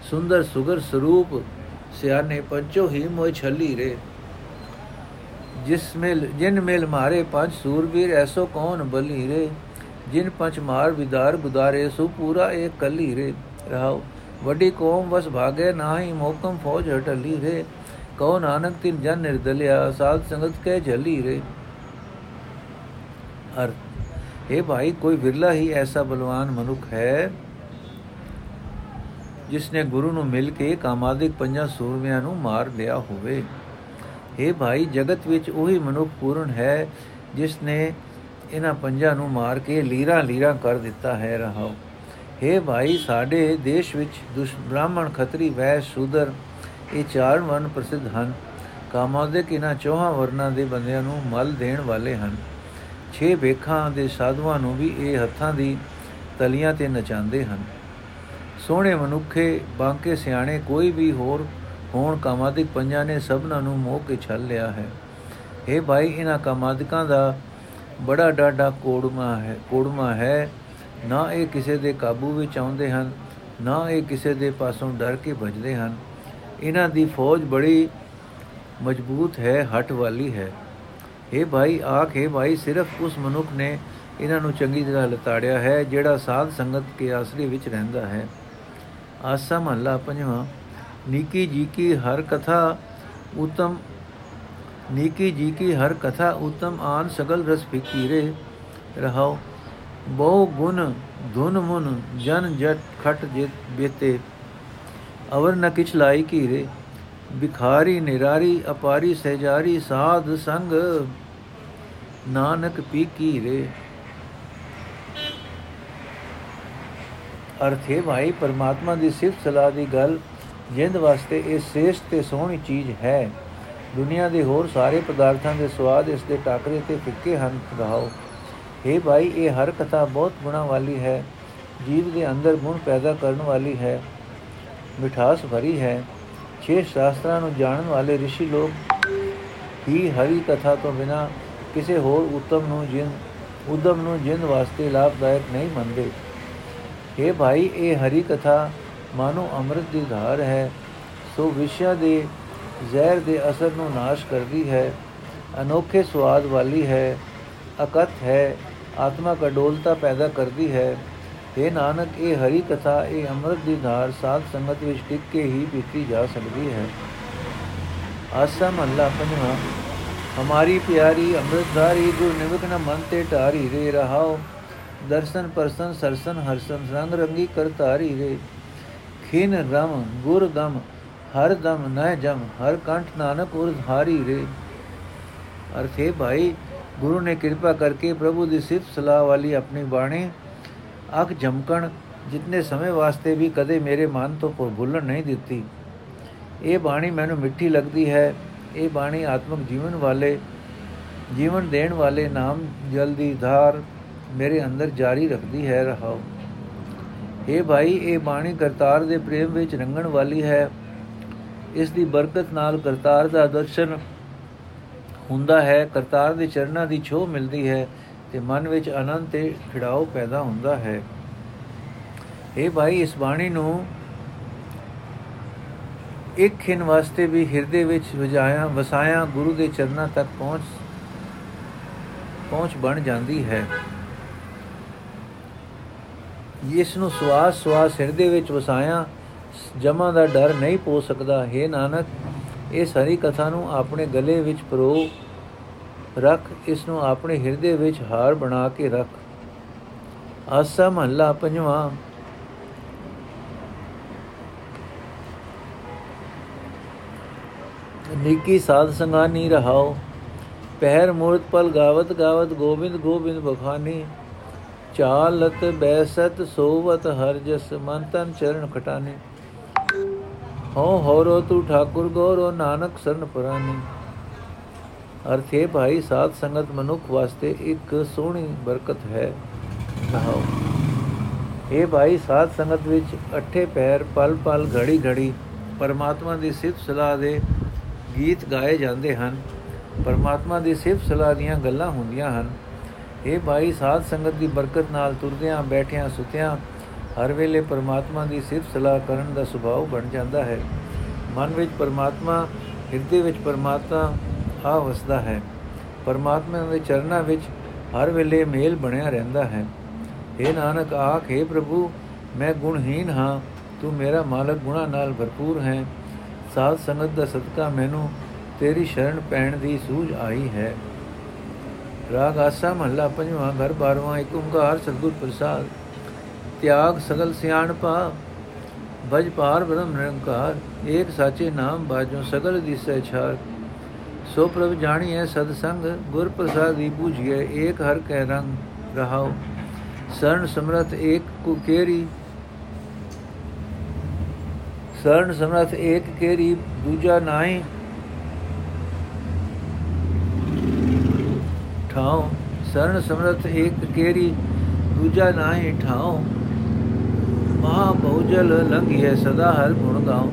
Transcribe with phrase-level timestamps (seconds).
[0.09, 1.41] ਸੁੰਦਰ ਸੁਗਰ ਸਰੂਪ
[2.01, 3.95] ਸਿਆਨੇ ਪੰਚੋ ਹੀ ਮੋਇ ਛਲੀ ਰੇ
[5.65, 9.49] ਜਿਸ ਮੇਲ ਜਿਨ ਮੇਲ ਮਾਰੇ ਪੰਜ ਸੂਰਬੀਰ ਐਸੋ ਕੌਣ ਬਲੀ ਰੇ
[10.13, 13.33] ਜਿਨ ਪੰਚ ਮਾਰ ਵਿਦਾਰ ਗੁਦਾਰੇ ਸੋ ਪੂਰਾ ਏ ਕਲੀ ਰੇ
[13.71, 14.01] ਰਹਾਓ
[14.43, 17.63] ਵੱਡੀ ਕੌਮ ਵਸ ਭਾਗੇ ਨਾਹੀ ਮੋਕਮ ਫੌਜ ਹਟਲੀ ਰੇ
[18.17, 21.39] ਕਉ ਨਾਨਕ ਤਿਨ ਜਨ ਨਿਰਦਲਿਆ ਸਾਧ ਸੰਗਤ ਕੇ ਝਲੀ ਰੇ
[23.63, 23.71] ਅਰ
[24.49, 27.31] ਇਹ ਭਾਈ, ਕੋਈ ਵਿਰਲਾ ਹੀ ਐਸਾ ਬਲਵਾਨ ਮਨੁੱਖ ਹੈ
[29.49, 33.43] ਜਿਸ ਨੇ ਗੁਰੂ ਨੂੰ ਮਿਲ ਕੇ ਕਾਮਾਦਿਕ ਪੰਜਾਂ ਸੂਰਮਿਆਂ ਨੂੰ ਮਾਰ ਲਿਆ ਹੋਵੇ।
[34.39, 36.87] ਇਹ ਭਾਈ, ਜਗਤ ਵਿੱਚ ਉਹੀ ਮਨੁੱਖ ਪੂਰਨ ਹੈ
[37.35, 37.93] ਜਿਸ ਨੇ
[38.51, 41.71] ਇਹਨਾਂ ਪੰਜਾਂ ਨੂੰ ਮਾਰ ਕੇ ਲੀਰਾ ਲੀਰਾ ਕਰ ਦਿੱਤਾ ਹੈ ਰਹਾਓ।
[42.43, 46.31] हे ਭਾਈ, ਸਾਡੇ ਦੇਸ਼ ਵਿੱਚ ਦੁਸ਼, ਬ੍ਰਾਹਮਣ, ਖੱਤਰੀ ਵੈਸ਼ ਸ਼ੂਦਰ,
[46.93, 48.33] ਇਹ ਚਾਰ ਵਰਨ ਪ੍ਰਸਿੱਧ ਹਨ।
[48.93, 52.35] ਕਾਮਾਦਿਕ ਇਹਨਾਂ ਚੌਹਾਂ ਵਰਨਾਂ ਦੇ ਬੰਦਿਆਂ ਨੂੰ ਮਲ ਦੇਣ ਵਾਲੇ ਹਨ।
[53.13, 55.77] ਛੇ ਵੇਖਾਂ ਦੇ ਸਾਧੂਆਂ ਨੂੰ ਵੀ ਇਹ ਹੱਥਾਂ ਦੀ
[56.39, 57.57] ਤਲੀਆਂ ਤੇ ਨਚਾਉਂਦੇ ਹਨ।
[58.67, 61.45] ਸੋਹਣੇ ਮਨੁੱਖੇ, ਬਾਂਕੇ ਸਿਆਣੇ ਕੋਈ ਵੀ ਹੋਰ
[61.95, 64.85] ਹੋਣ ਕਾਮਾਦਿਕ ਪੰਜਾਂ ਨੇ ਸਭਨਾਂ ਨੂੰ ਮੋਹ ਕੇ ਛਲ ਲਿਆ ਹੈ।
[65.67, 67.37] ਇਹ ਭਾਈ ਇਹਨਾਂ ਕਾਮਾਦਿਕਾਂ ਦਾ
[68.01, 70.49] ਬੜਾ ਡਾਡਾ ਕੋੜਮਾ ਹੈ ਕੋੜਮਾ ਹੈ।
[71.05, 73.11] ਨਾ ਇਹ ਕਿਸੇ ਦੇ ਕਾਬੂ ਵਿੱਚ ਆਉਂਦੇ ਹਨ,
[73.61, 75.95] ਨਾ ਇਹ ਕਿਸੇ ਦੇ ਪਾਸੋਂ ਡਰ ਕੇ ਭਜਦੇ ਹਨ।
[76.63, 77.89] ਇਹਨਾਂ ਦੀ ਫੌਜ ਬੜੀ
[78.81, 80.51] ਮਜ਼ਬੂਤ ਹੈ, ਹਟ ਵਾਲੀ ਹੈ।
[81.33, 83.77] ਇਹ ਭਾਈ, ਆਖੇ ਭਾਈ, ਸਿਰਫ ਉਸ ਮਨੁੱਖ ਨੇ
[84.19, 88.27] ਇਹਨਾਂ ਨੂੰ ਚੰਗੀ ਤਰ੍ਹਾਂ ਲਤਾੜਿਆ ਹੈ, ਜਿਹੜਾ ਸਾਧ ਸੰਗਤ ਕੇ ਆਸਰੇ ਵਿੱਚ ਰਹਿੰਦਾ ਹੈ।
[89.25, 90.45] ਆਸਾ ਮਹੱਲਾ ਪੰਜਵਾਂ,
[91.09, 92.77] ਨੀਕੀ ਜੀ ਕੀ ਹਰ ਕਥਾ
[93.37, 93.77] ਉਤਮ,
[94.91, 98.33] ਨੀਕੀ ਜੀ ਕੀ ਹਰ ਕਥਾ ਉਤਮ, ਆਨ ਸਗਲ ਰਸ ਫਿਕੀਰੇ
[98.97, 99.37] ਰਹਾਓ।
[100.09, 100.91] ਬਹੁ ਗੁਣ
[101.33, 104.17] ਧੁਨ ਮੁਨ ਜਨ ਜਟ ਖਟ ਜਿਤ ਬੇਤੇ,
[105.33, 106.65] ਅਵਰ ਨ ਕਿਛ ਲਾਈ ਕੀਰੇ
[107.35, 110.73] ਬਿਖਾਰੀ ਨਿਰਾਰੀ, ਅਪਾਰੀ, ਸਹਿਜਾਰੀ, ਸਾਧ, ਸੰਗ,
[112.27, 113.67] ਨਾਨਕ ਪੀ ਕੀਰੇ
[117.67, 120.19] ਅਰਥੇ ਭਾਈ, ਪਰਮਾਤਮਾ ਦੀ ਸਿਫਤ ਸਲਾਹ ਦੀ ਗੱਲ,
[120.71, 123.29] ਜਿੰਦ ਵਾਸਤੇ ਇਹ ਸ੍ਰੇਸ਼ਟ ਤੇ ਸੋਹਣੀ ਚੀਜ਼ ਹੈ।
[123.95, 128.09] ਦੁਨੀਆ ਦੇ ਹੋਰ ਸਾਰੇ ਪਦਾਰਥਾਂ ਦੇ ਸਵਾਦ ਇਸ ਦੇ ਟਾਕਰੇ ਤੇ ਫਿੱਕੇ ਹਨ ਰਹਾਓ
[128.87, 131.23] हे ਭਾਈ, ਇਹ ਹਰ ਕਥਾ ਬਹੁਤ ਗੁਣਾ ਵਾਲੀ ਹੈ।
[131.87, 134.01] ਜੀਵ ਦੇ ਅੰਦਰ ਗੁਣ ਪੈਦਾ ਕਰਨ ਵਾਲੀ ਹੈ।
[135.01, 136.03] ਮਿਠਾਸ ਭਰੀ ਹੈ।
[136.62, 138.70] ਛੇ ਸ਼ਾਸਤਰਾਂ ਨੂੰ ਜਾਣਨ ਵਾਲੇ ઋષਿ ਲੋਕ
[139.88, 141.28] ਹੀ ਹਰੀ ਕਥਾ ਤੋਂ ਬਿਨਾ
[141.74, 143.10] ਕਿਸੇ ਹੋਰ ਉਤਮ ਨੂੰ ਜਿਨ
[143.68, 146.08] ਉਦਮ ਨੂੰ ਜਿਨ ਵਾਸਤੇ ਲਾਭਦਾਇਕ ਨਹੀਂ ਮੰਨਦੇ
[147.18, 148.58] हे ਭਾਈ ਇਹ ਹਰੀ ਕਥਾ
[149.16, 150.70] ਮਾਨੋ ਅੰਮ੍ਰਿਤ ਦੀ ਧਾਰ ਹੈ
[151.36, 152.26] ਸੋ ਵਿਸ਼ਾ ਦੇ
[152.92, 154.92] ਜ਼ਹਿਰ ਦੇ ਅਸਰ ਨੂੰ ਨਾਸ਼ ਕਰਦੀ ਹੈ
[155.60, 157.16] ਅਨੋਖੇ ਸਵਾਦ ਵਾਲੀ ਹੈ
[157.82, 158.56] ਅਕਤ ਹੈ
[158.98, 160.96] ਆਤਮਾ ਕਡੋਲਤਾ ਪੈਦਾ ਕਰਦੀ ਹੈ
[161.57, 165.65] ਇਹ ਨਾਨਕ, ਇਹ ਹਰੀ ਕਥਾ, ਇਹ ਅੰਮ੍ਰਿਤ ਦੀ ਧਾਰ ਸਾਧ ਸੰਗਤ ਵਿੱਚ ਟਿਕ ਕੇ ਹੀ
[165.71, 166.85] ਪੀਤੀ ਜਾ ਸਕਦੀ ਹੈ।
[168.33, 169.55] ਆਸਾ ਮਹੱਲਾ ਪੰਜਵਾਂ,
[170.39, 174.37] ਹਮਾਰੀ ਪਿਆਰੀ ਅੰਮ੍ਰਿਤਧਾਰੀ, ਗੁਰ ਨਿਵਕਨ ਮਨ ਤੇ ਢਾਰੀ ਰੇ ਰਹਾਓ।
[175.09, 178.37] ਦਰਸ਼ਨ ਪਰਸਨ ਸਰਸਨ ਹਰਸਨ, ਰੰਗ ਰੰਗੀ ਕਰਤਾਰੀ ਰੇ।
[179.31, 180.79] ਖਿਨ ਰਮ, ਗੁਰ ਗਮ,
[181.35, 184.45] ਹਰ ਦਮ ਨਹਿ ਜਮ, ਹਰ ਕੰਠ ਨਾਨਕ ਉਰ ਧਾਰੀ ਰੇ।
[185.79, 186.53] ਅਰਥੇ ਭਾਈ,
[186.99, 190.29] ਗੁਰੂ ਨੇ ਕਿਰਪਾ ਕਰਕੇ ਪ੍ਰਭੂ ਦੀ ਸਿਫਤ ਸਲਾਹ ਵਾਲੀ ਆਪਣੀ ਬਾਣੀ
[191.19, 191.89] ਅੱਖ ਝਮਕਣ
[192.31, 195.63] ਜਿੰਨੇ ਸਮੇਂ ਵਾਸਤੇ ਵੀ ਕਦੇ ਮੇਰੇ ਮਨ ਤੋਂ ਭੁੱਲਣ ਨਹੀਂ ਦਿੱਤੀ।
[196.63, 198.33] ਇਹ ਬਾਣੀ ਮੈਨੂੰ ਮਿੱਠੀ ਲੱਗਦੀ ਹੈ।
[198.75, 200.37] ਇਹ ਬਾਣੀ ਆਤਮਿਕ ਜੀਵਨ ਵਾਲੇ,
[201.37, 203.81] ਜੀਵਨ ਦੇਣ ਵਾਲੇ ਨਾਮ ਜਲ ਦੀ ਧਾਰ
[204.33, 206.19] ਮੇਰੇ ਅੰਦਰ ਜਾਰੀ ਰੱਖਦੀ ਹੈ ਰਹਾਓ
[207.49, 210.69] ਇਹ ਭਾਈ, ਇਹ ਬਾਣੀ ਕਰਤਾਰ ਦੇ ਪ੍ਰੇਮ ਵਿੱਚ ਰੰਗਣ ਵਾਲੀ ਹੈ।
[211.75, 213.97] ਇਸ ਦੀ ਬਰਕਤ ਨਾਲ ਕਰਤਾਰ ਦਾ ਦਰਸ਼ਨ
[215.31, 217.87] ਹੁੰਦਾ ਹੈ। ਕਰਤਾਰ ਦੇ ਚਰਨਾਂ ਦੀ ਛੋਹ ਮਿਲਦੀ ਹੈ।
[218.31, 221.01] ਤੇ ਮਨ ਵਿੱਚ ਆਨੰਦ ਤੇ ਖਿੜਾਓ ਪੈਦਾ ਹੁੰਦਾ ਹੈ।
[222.57, 223.85] ਇਹ ਭਾਈ ਇਸ ਬਾਣੀ ਨੂੰ
[226.37, 230.61] ਇੱਕ ਖਿੰ ਵਾਸਤੇ ਵੀ ਹਿਰਦੇ ਵਿੱਚ ਵਜਾਇਆ, ਵਸਾਇਆ, ਗੁਰੂ ਦੇ ਚਰਨਾਂ ਤੱਕ ਪਹੁੰਚ
[232.51, 233.65] ਪਹੁੰਚ ਬਣ ਜਾਂਦੀ ਹੈ।
[236.73, 239.05] ਇਸ ਨੂੰ ਸਵਾਸ ਸਵਾਸ ਹਿਰਦੇ ਵਿੱਚ ਵਸਾਇਆ,
[239.81, 242.05] ਜਮਾ ਦਾ ਡਰ ਨਹੀਂ ਪੋ ਸਕਦਾ। ਹੈ ਨਾਨਕ,
[242.71, 245.07] ਇਸ ਹਰੀ ਕਥਾ ਨੂੰ ਆਪਣੇ ਗਲੇ ਵਿੱਚ ਪਰੋ
[246.17, 249.07] ਰੱਖ ਇਸ ਨੂੰ ਆਪਣੇ ਹਿਰਦੇ ਵਿੱਚ ਹਾਰ ਬਣਾ ਕੇ ਰੱਖ।
[250.49, 251.89] ਆਸਾ ਮਹੱਲਾ ਪੰਜਵਾਂ।
[258.17, 259.95] ਨੀਕੀ ਸਾਧ ਸੰਗਾ ਨਹੀਂ ਰਹਾਓ।
[260.81, 264.05] ਪਹਿਰ ਮੂਰਤ ਪਲ ਗਾਵਤ ਗਾਵਤ ਗੋਬਿੰਦ ਗੋਬਿੰਦ ਬਖਾਨੀ।
[264.95, 269.13] ਚਾਲਤ ਬੈਸਤ ਸੋਵਤ ਹਰ ਜਸ ਮਨ ਤਨ ਚਰਨ ਖਟਾਨੀ।
[270.75, 273.75] ਹੋ ਹੋਰੋ ਤੂ ਠਾਕੁਰ ਗੋਰੋ ਨਾਨਕ ਸਰਨ ਪੁਰਾਨੀ।
[275.21, 279.31] ਅਰਥੇ ਭਾਈ, ਸਾਧ ਸੰਗਤ ਮਨੁੱਖ ਵਾਸਤੇ ਇੱਕ ਸੋਹਣੀ ਬਰਕਤ ਹੈ।
[280.13, 280.41] ਕਹਾਓ
[281.71, 283.05] ਇਹ ਭਾਈ, ਸਾਧ ਸੰਗਤ ਵਿੱਚ
[283.37, 285.33] ਅਠੇ ਪੈਰ ਪਲ ਪਲ ਘੜੀ ਘੜੀ
[285.79, 287.39] ਪਰਮਾਤਮਾ ਦੀ ਸਿਫਤ ਸਲਾਹ ਦੇ
[288.17, 289.35] ਗੀਤ ਗਾਏ ਜਾਂਦੇ ਹਨ।
[290.05, 292.49] ਪਰਮਾਤਮਾ ਦੀ ਸਿਫਤ ਸਲਾਹ ਦੀਆਂ ਗੱਲਾਂ ਹੁੰਦੀਆਂ ਹਨ।
[293.25, 296.57] ਇਹ ਭਾਈ, ਸਾਧ ਸੰਗਤ ਦੀ ਬਰਕਤ ਨਾਲ ਤੁਰਦਿਆਂ, ਬੈਠਿਆਂ, ਸੁਤਿਆਂ,
[297.19, 300.59] ਹਰ ਵੇਲੇ ਪਰਮਾਤਮਾ ਦੀ ਸਿਫਤ ਸਲਾਹ ਕਰਨ ਦਾ ਸੁਭਾਅ ਬਣ ਜਾਂਦਾ ਹੈ।
[301.35, 302.47] ਮਨ ਵਿੱਚ ਪਰਮਾਤਮਾ,
[302.93, 304.13] ਹਿਰਦੇ ਵਿੱਚ ਪਰਮਾਤਮਾ
[304.65, 305.41] ਆ ਵਸਦਾ ਹੈ।
[306.05, 307.41] ਪਰਮਾਤਮਾ ਦੇ ਚਰਨਾਂ ਵਿੱਚ
[307.95, 309.65] ਹਰ ਵੇਲੇ ਮੇਲ ਬਣਿਆ ਰਹਿੰਦਾ ਹੈ।
[310.39, 311.91] हे ਨਾਨਕ, ਆਖੇ ਪ੍ਰਭੂ,
[312.37, 313.39] ਮੈਂ ਗੁਣਹੀਨ ਹਾਂ।
[313.81, 315.85] ਤੂੰ ਮੇਰਾ ਮਾਲਕ, ਗੁਣਾ ਨਾਲ ਭਰਪੂਰ ਹੈ।
[316.55, 318.09] ਸਾਧ ਸੰਗਤ ਦਾ ਸਦਕਾ ਮੈਨੂੰ
[318.59, 320.75] ਤੇਰੀ ਸ਼ਰਨ ਪੈਣ ਦੀ ਸੂਝ ਆਈ ਹੈ।
[322.13, 325.65] ਰਾਗ ਆਸਾ ਮਹੱਲਾ ਪੰਜਵਾਂ, ਘਰ ਬਾਰਵਾਂ, ਇੱਕ ਓੰਕਾਰ ਸਤਗੁਰ ਪ੍ਰਸਾਦ।
[326.61, 328.11] ਤਿਆਗ ਸਗਲ ਸਿਆਣਪਾ
[329.13, 330.55] ਭਜ ਪਾਰ ਬ੍ਰਹਮ ਨਿਰੰਕਾਰ।
[330.87, 333.37] ਏਕ ਸਾਚੇ ਨਾਮ ਬਾਜੋ ਸਗਲ ਦਿਸੈ ਛਾਰ।
[334.35, 339.31] ਸੋ ਪ੍ਰਭ ਜਾਣੀਐ ਸਦ ਸੰਗ, ਗੁਰ ਪ੍ਰਸਾਦੀ ਬੂਝੀਐ, ਏਕ ਹਰ ਕੈ ਰੰਗ ਰਹਾਉ।
[340.19, 342.05] ਸਰਨ ਸਮਰਥ ਏਕ ਕੋ ਕੇਰੀ,
[345.03, 347.61] ਸਰਨ ਸਮਰਥ ਏਕ ਕੇਰੀ ਦੂਜਾ ਨਾਹੀ।
[351.89, 352.29] ਠਾਉ,
[352.73, 354.29] ਸਰਨ ਸਮਰਥ ਏਕ ਕੇਰੀ
[354.95, 356.17] ਦੂਜਾ ਨਾਹੀ ਠਾਉ।
[357.61, 360.31] ਮਹਾ ਬਹੁਜਲ ਲੰਘਿਐ, ਸਦਾ ਹਰ ਗੁਣ ਗਾਉ।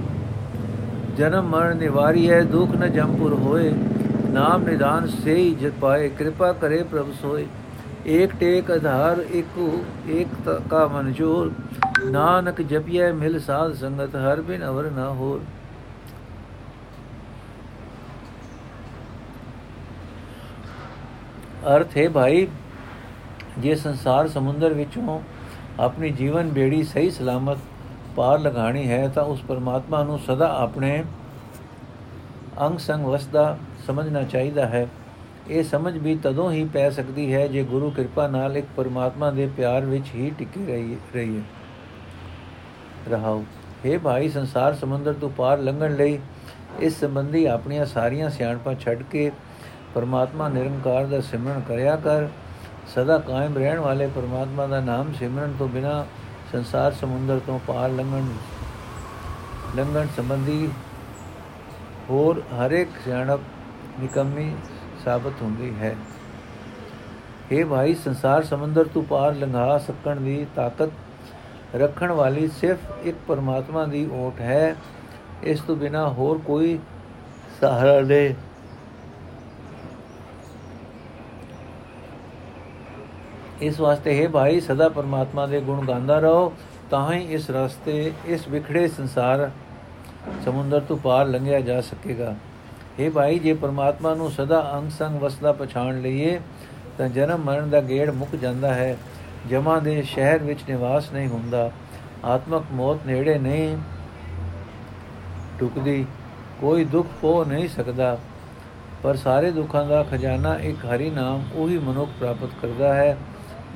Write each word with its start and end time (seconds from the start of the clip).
ਜਨਮ 1.18 1.46
ਮਰਨ 1.48 1.76
ਨਿਵਾਰੀਐ 1.76 2.40
ਦੁਖ 2.42 2.74
ਨ 2.76 2.88
ਜੰਪੁਰ 2.92 3.33
ਹੋਏ। 3.35 3.70
ਨਾਮ 4.31 4.64
ਨਿਦਾਨ 4.64 5.07
ਸੇਈ 5.07 5.54
ਜਤ 5.54 5.72
ਪਾਏ, 5.81 6.09
ਕਿਰਪਾ 6.09 6.52
ਕਰੇ 6.52 6.83
ਪ੍ਰਭ 6.83 7.09
ਸੋਏ। 7.22 7.46
ਏਕ 8.09 8.33
ਟੇਕ 8.40 8.70
ਆਧਾਰ 8.70 9.18
ਇਕੂ 9.35 9.70
ਏਕ 10.09 10.50
ਕਾ 10.70 10.87
ਮਨਜੋਰ 10.87 11.50
ਨਾਨਕ 12.04 12.61
ਜਪਿਐ 12.62 13.11
ਮਿਲ 13.12 13.38
ਸਾਧ 13.40 13.72
ਸੰਗਤ, 13.74 14.14
ਹਰ 14.16 14.40
ਬਿਨ 14.40 14.64
ਅਵਰ 14.66 14.90
ਨਾ 14.90 15.09
ਹੋਰ। 15.11 15.40
ਅਰਥ 21.74 21.96
ਹੈ 21.96 22.09
ਭਾਈ, 22.09 22.46
ਜੇ 23.59 23.74
ਸੰਸਾਰ 23.76 24.28
ਸਮੁੰਦਰ 24.28 24.72
ਵਿੱਚੋਂ 24.74 25.20
ਆਪਣੀ 25.81 26.11
ਜੀਵਨ 26.12 26.48
ਬੇੜੀ 26.50 26.83
ਸਹੀ 26.85 27.11
ਸਲਾਮਤ 27.11 27.59
ਪਾਰ 28.16 28.38
ਲਗਾਣੀ 28.38 28.88
ਹੈ 28.88 29.09
ਤਾਂ 29.09 29.25
ਉਸ 29.25 29.42
ਪਰਮਾਤਮਾ 29.49 30.03
ਨੂੰ 30.03 30.18
ਸਦਾ 30.18 30.53
ਆਪਣੇ 30.59 31.05
ਅੰਗ 32.61 32.79
ਸੰਗ 32.79 33.05
ਵਸਦਾ 33.05 33.59
ਸਮਝਣਾ 33.87 34.23
ਚਾਹੀਦਾ 34.23 34.66
ਹੈ। 34.66 34.87
ਇਹ 35.49 35.62
ਸਮਝ 35.64 35.97
ਵੀ 35.99 36.14
ਤਦੋਂ 36.16 36.51
ਹੀ 36.53 36.64
ਪੈ 36.64 36.88
ਸਕਦੀ 36.90 37.33
ਹੈ 37.35 37.47
ਜੇ 37.47 37.62
ਗੁਰੂ 37.64 37.90
ਕਿਰਪਾ 37.90 38.27
ਨਾਲ 38.29 38.57
ਇੱਕ 38.57 38.66
ਪਰਮਾਤਮਾ 38.77 39.31
ਦੇ 39.31 39.47
ਪਿਆਰ 39.57 39.85
ਵਿੱਚ 39.85 40.09
ਹੀ 40.14 40.31
ਟਿਕੀ 40.38 40.66
ਰਹੀ, 40.66 40.97
ਰਹੀਏ। 41.14 41.42
ਰਹਾਉ 43.11 43.42
हे 43.85 44.01
ਭਾਈ, 44.01 44.29
ਸੰਸਾਰ 44.29 44.75
ਸਮੁੰਦਰ 44.75 45.12
ਤੋਂ 45.12 45.31
ਪਾਰ 45.31 45.59
ਲੰਘਣ 45.59 45.94
ਲਈ 45.97 46.18
ਇਸ 46.81 47.01
ਸੰਬੰਧੀ 47.01 47.44
ਆਪਣੀਆਂ 47.44 47.87
ਸਾਰੀਆਂ 47.87 48.31
ਸਿਆਣਪਾਂ 48.31 48.75
ਛੱਡ 48.75 49.03
ਕੇ 49.03 49.31
ਪਰਮਾਤਮਾ 49.94 50.49
ਨਿਰੰਕਾਰ 50.49 51.07
ਦਾ 51.07 51.21
ਸਿਮਰਨ 51.21 51.61
ਕਰਿਆ 51.61 51.97
ਕਰ। 51.97 52.29
ਸਦਾ 52.94 53.18
ਕਾਇਮ 53.18 53.57
ਰਹਿਣ 53.59 53.79
ਵਾਲੇ 53.79 54.07
ਪਰਮਾਤਮਾ 54.07 54.66
ਦਾ 54.66 54.81
ਨਾਮ 54.81 55.12
ਸਿਮਰਨ 55.12 55.55
ਤੋਂ 55.59 55.68
ਬਿਨਾ 55.68 56.05
ਸੰਸਾਰ 56.53 56.93
ਸਮੁੰਦਰ 56.93 57.41
ਤੋਂ 57.47 57.59
ਪਾਰ 57.67 57.91
ਲੰਘਣ 57.91 58.27
ਲੰਘਣ 59.77 60.07
ਸੰਬੰਧੀ 60.17 60.69
ਹੋਰ 62.11 62.43
ਹਰੇਕ 62.53 62.89
ਸਿਆਣਪ 63.05 63.41
ਨਿਕੰਮੀ 64.01 64.57
ਸਾਬਤ 65.05 65.43
ਹੁੰਦੀ 65.43 65.75
ਹੈ। 65.81 65.97
ਇਹ 67.53 67.65
ਭਾਈ, 67.65 67.95
ਸੰਸਾਰ 67.95 68.45
ਸਮੁੰਦਰ 68.45 68.85
ਤੋਂ 68.85 69.03
ਪਾਰ 69.03 69.35
ਲੰਘਾ 69.35 69.79
ਸਕਣ 69.79 70.21
ਦੀ 70.21 70.47
ਤਾਕਤ 70.57 71.77
ਰੱਖਣ 71.77 72.13
ਵਾਲੀ 72.13 72.49
ਸਿਰਫ 72.49 72.79
ਇੱਕ 73.03 73.17
ਪਰਮਾਤਮਾ 73.29 73.85
ਦੀ 73.85 74.09
ਓਟ 74.13 74.41
ਹੈ। 74.41 74.77
ਇਸ 75.43 75.61
ਤੋਂ 75.61 75.77
ਬਿਨਾ 75.77 76.09
ਹੋਰ 76.09 76.39
ਕੋਈ 76.39 76.79
ਸਹਾਰਾ 77.61 78.01
ਨਹੀਂ 78.01 78.35
ਇਸ 83.62 83.81
ਵਾਸਤੇ 83.81 84.23
ਹੈ 84.23 84.29
ਭਾਈ, 84.29 84.61
ਸਦਾ 84.61 84.88
ਪਰਮਾਤਮਾ 84.88 85.47
ਦੇ 85.47 85.61
ਗੁਣ 85.61 85.87
ਗਾਉਂਦਾ 85.87 86.18
ਰਹੋ 86.18 86.53
ਤਾਂ 86.90 87.12
ਹੀ 87.12 87.25
ਇਸ 87.25 87.51
ਰਸਤੇ, 87.51 88.12
ਇਸ 88.27 88.49
ਵਿਖੜੇ 88.49 88.88
ਸੰਸਾਰ 88.88 89.51
ਸਮੁੰਦਰ 90.44 90.81
ਤੋਂ 90.81 90.97
ਪਾਰ 90.97 91.27
ਲੰਘਿਆ 91.27 91.61
ਜਾ 91.61 91.81
ਸਕੇਗਾ। 91.81 92.35
ਇਹ 92.99 93.11
ਭਾਈ, 93.11 93.38
ਜੇ 93.38 93.53
ਪਰਮਾਤਮਾ 93.55 94.14
ਨੂੰ 94.14 94.31
ਸਦਾ 94.31 94.73
ਅੰਗ 94.79 94.90
ਸੰਗ 94.90 95.21
ਵਸਦਾ 95.21 95.53
ਪਛਾਣ 95.53 96.01
ਲਈਏ, 96.01 96.40
ਤਾਂ 96.99 97.09
ਜਨਮ 97.09 97.40
ਮਰਨ 97.40 97.71
ਦਾ 97.71 97.81
ਗੇੜ 97.81 98.11
ਮੁੱਕ 98.11 98.37
ਜਾਂਦਾ 98.37 98.75
ਹੈ। 98.75 98.97
ਜਮਾ 99.51 99.79
ਦੇ 99.79 100.03
ਸ਼ਹਿਰ 100.03 100.38
ਵਿੱਚ 100.38 100.61
ਨਿਵਾਸ 100.68 101.12
ਨਹੀਂ 101.12 101.29
ਹੁੰਦਾ। 101.29 101.71
ਆਤਮਕ 102.25 102.64
ਮੌਤ 102.73 102.99
ਨੇੜੇ 103.07 103.38
ਨਹੀਂ 103.38 103.77
ਟੁਕਦੀ, 105.59 106.07
ਕੋਈ 106.61 106.85
ਦੁੱਖ 106.85 107.09
ਪੋ 107.21 107.44
ਨਹੀਂ 107.44 107.68
ਸਕਦਾ। 107.68 108.18
ਪਰ 109.03 109.16
ਸਾਰੇ 109.16 109.51
ਦੁੱਖਾਂ 109.51 109.85
ਦਾ 109.87 110.03
ਖਜ਼ਾਨਾ 110.03 110.55
ਇੱਕ 110.55 110.77
ਹਰੀ 110.77 111.11
ਨਾਮ, 111.11 111.44
ਉਹੀ 111.55 111.79
ਮਨੁੱਖ 111.79 112.11
ਪ੍ਰਾਪਤ 112.18 112.49
ਕਰਦਾ 112.62 112.94
ਹੈ। 112.94 113.16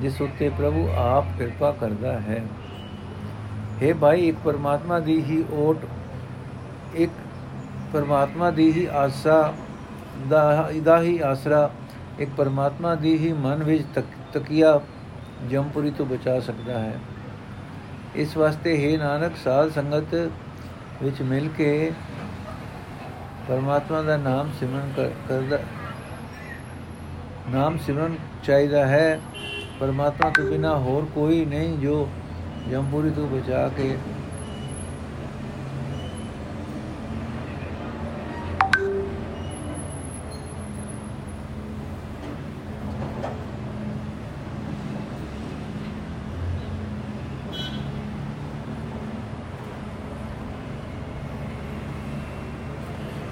ਜਿਸ 0.01 0.21
ਉੱਤੇ 0.21 0.49
ਪ੍ਰਭੂ 0.49 0.87
ਆਪ 0.97 1.25
ਕਿਰਪਾ 1.37 1.71
ਕਰਦਾ 1.71 2.19
ਹੈ। 2.19 2.41
हे 3.81 3.95
ਭਾਈ, 3.97 4.27
ਇੱਕ 4.29 4.37
ਪਰਮਾਤਮਾ 4.43 4.99
ਦੀ 4.99 5.21
ਹੀ 5.21 5.43
ਓਟ, 5.53 5.85
ਇੱਕ 6.95 7.11
ਪਰਮਾਤਮਾ 7.93 8.49
ਦੀ 8.51 8.71
ਹੀ 8.71 8.85
ਆਸਾ 8.95 9.53
ਦਾ 10.29 10.69
ਇਹਦਾ 10.71 11.01
ਹੀ 11.01 11.17
ਆਸਰਾ, 11.19 11.69
ਇੱਕ 12.19 12.29
ਪਰਮਾਤਮਾ 12.37 12.93
ਦੀ 12.95 13.17
ਹੀ 13.17 13.31
ਮਨ 13.33 13.63
ਵਿੱਚ 13.63 13.99
ਤਕੀਆ 14.33 14.79
ਜੰਪੁਰੀ 15.51 15.91
ਤੋਂ 15.91 16.05
ਬਚਾ 16.05 16.39
ਸਕਦਾ 16.39 16.79
ਹੈ। 16.79 16.99
ਇਸ 18.15 18.35
ਵਾਸਤੇ 18.37 18.75
ਹੈ 18.77 18.97
ਨਾਨਕ, 18.97 19.37
ਸਾਧ 19.43 19.71
ਸੰਗਤ 19.71 20.15
ਵਿੱਚ 21.03 21.21
ਮਿਲ 21.21 21.49
ਕੇ 21.57 21.91
ਪਰਮਾਤਮਾ 23.47 24.01
ਦਾ 24.01 24.17
ਨਾਮ 24.17 24.51
ਸਿਮਰਨ 24.59 24.91
ਕਰਦਾ, 25.27 25.59
ਨਾਮ 27.49 27.77
ਸਿਮਰਨ 27.77 28.15
ਚਾਹੀਦਾ 28.43 28.85
ਹੈ। 28.87 29.19
ਪਰਮਾਤਮਾ 29.79 30.29
ਤੋਂ 30.29 30.45
ਬਿਨਾ 30.45 30.75
ਹੋਰ 30.77 31.05
ਕੋਈ 31.15 31.45
ਨਹੀਂ 31.45 31.77
ਜੋ 31.77 32.07
ਜੰਪੁਰੀ 32.69 33.09
ਤੋਂ 33.09 33.27
ਬਚਾ 33.27 33.67
ਕੇ 33.69 33.95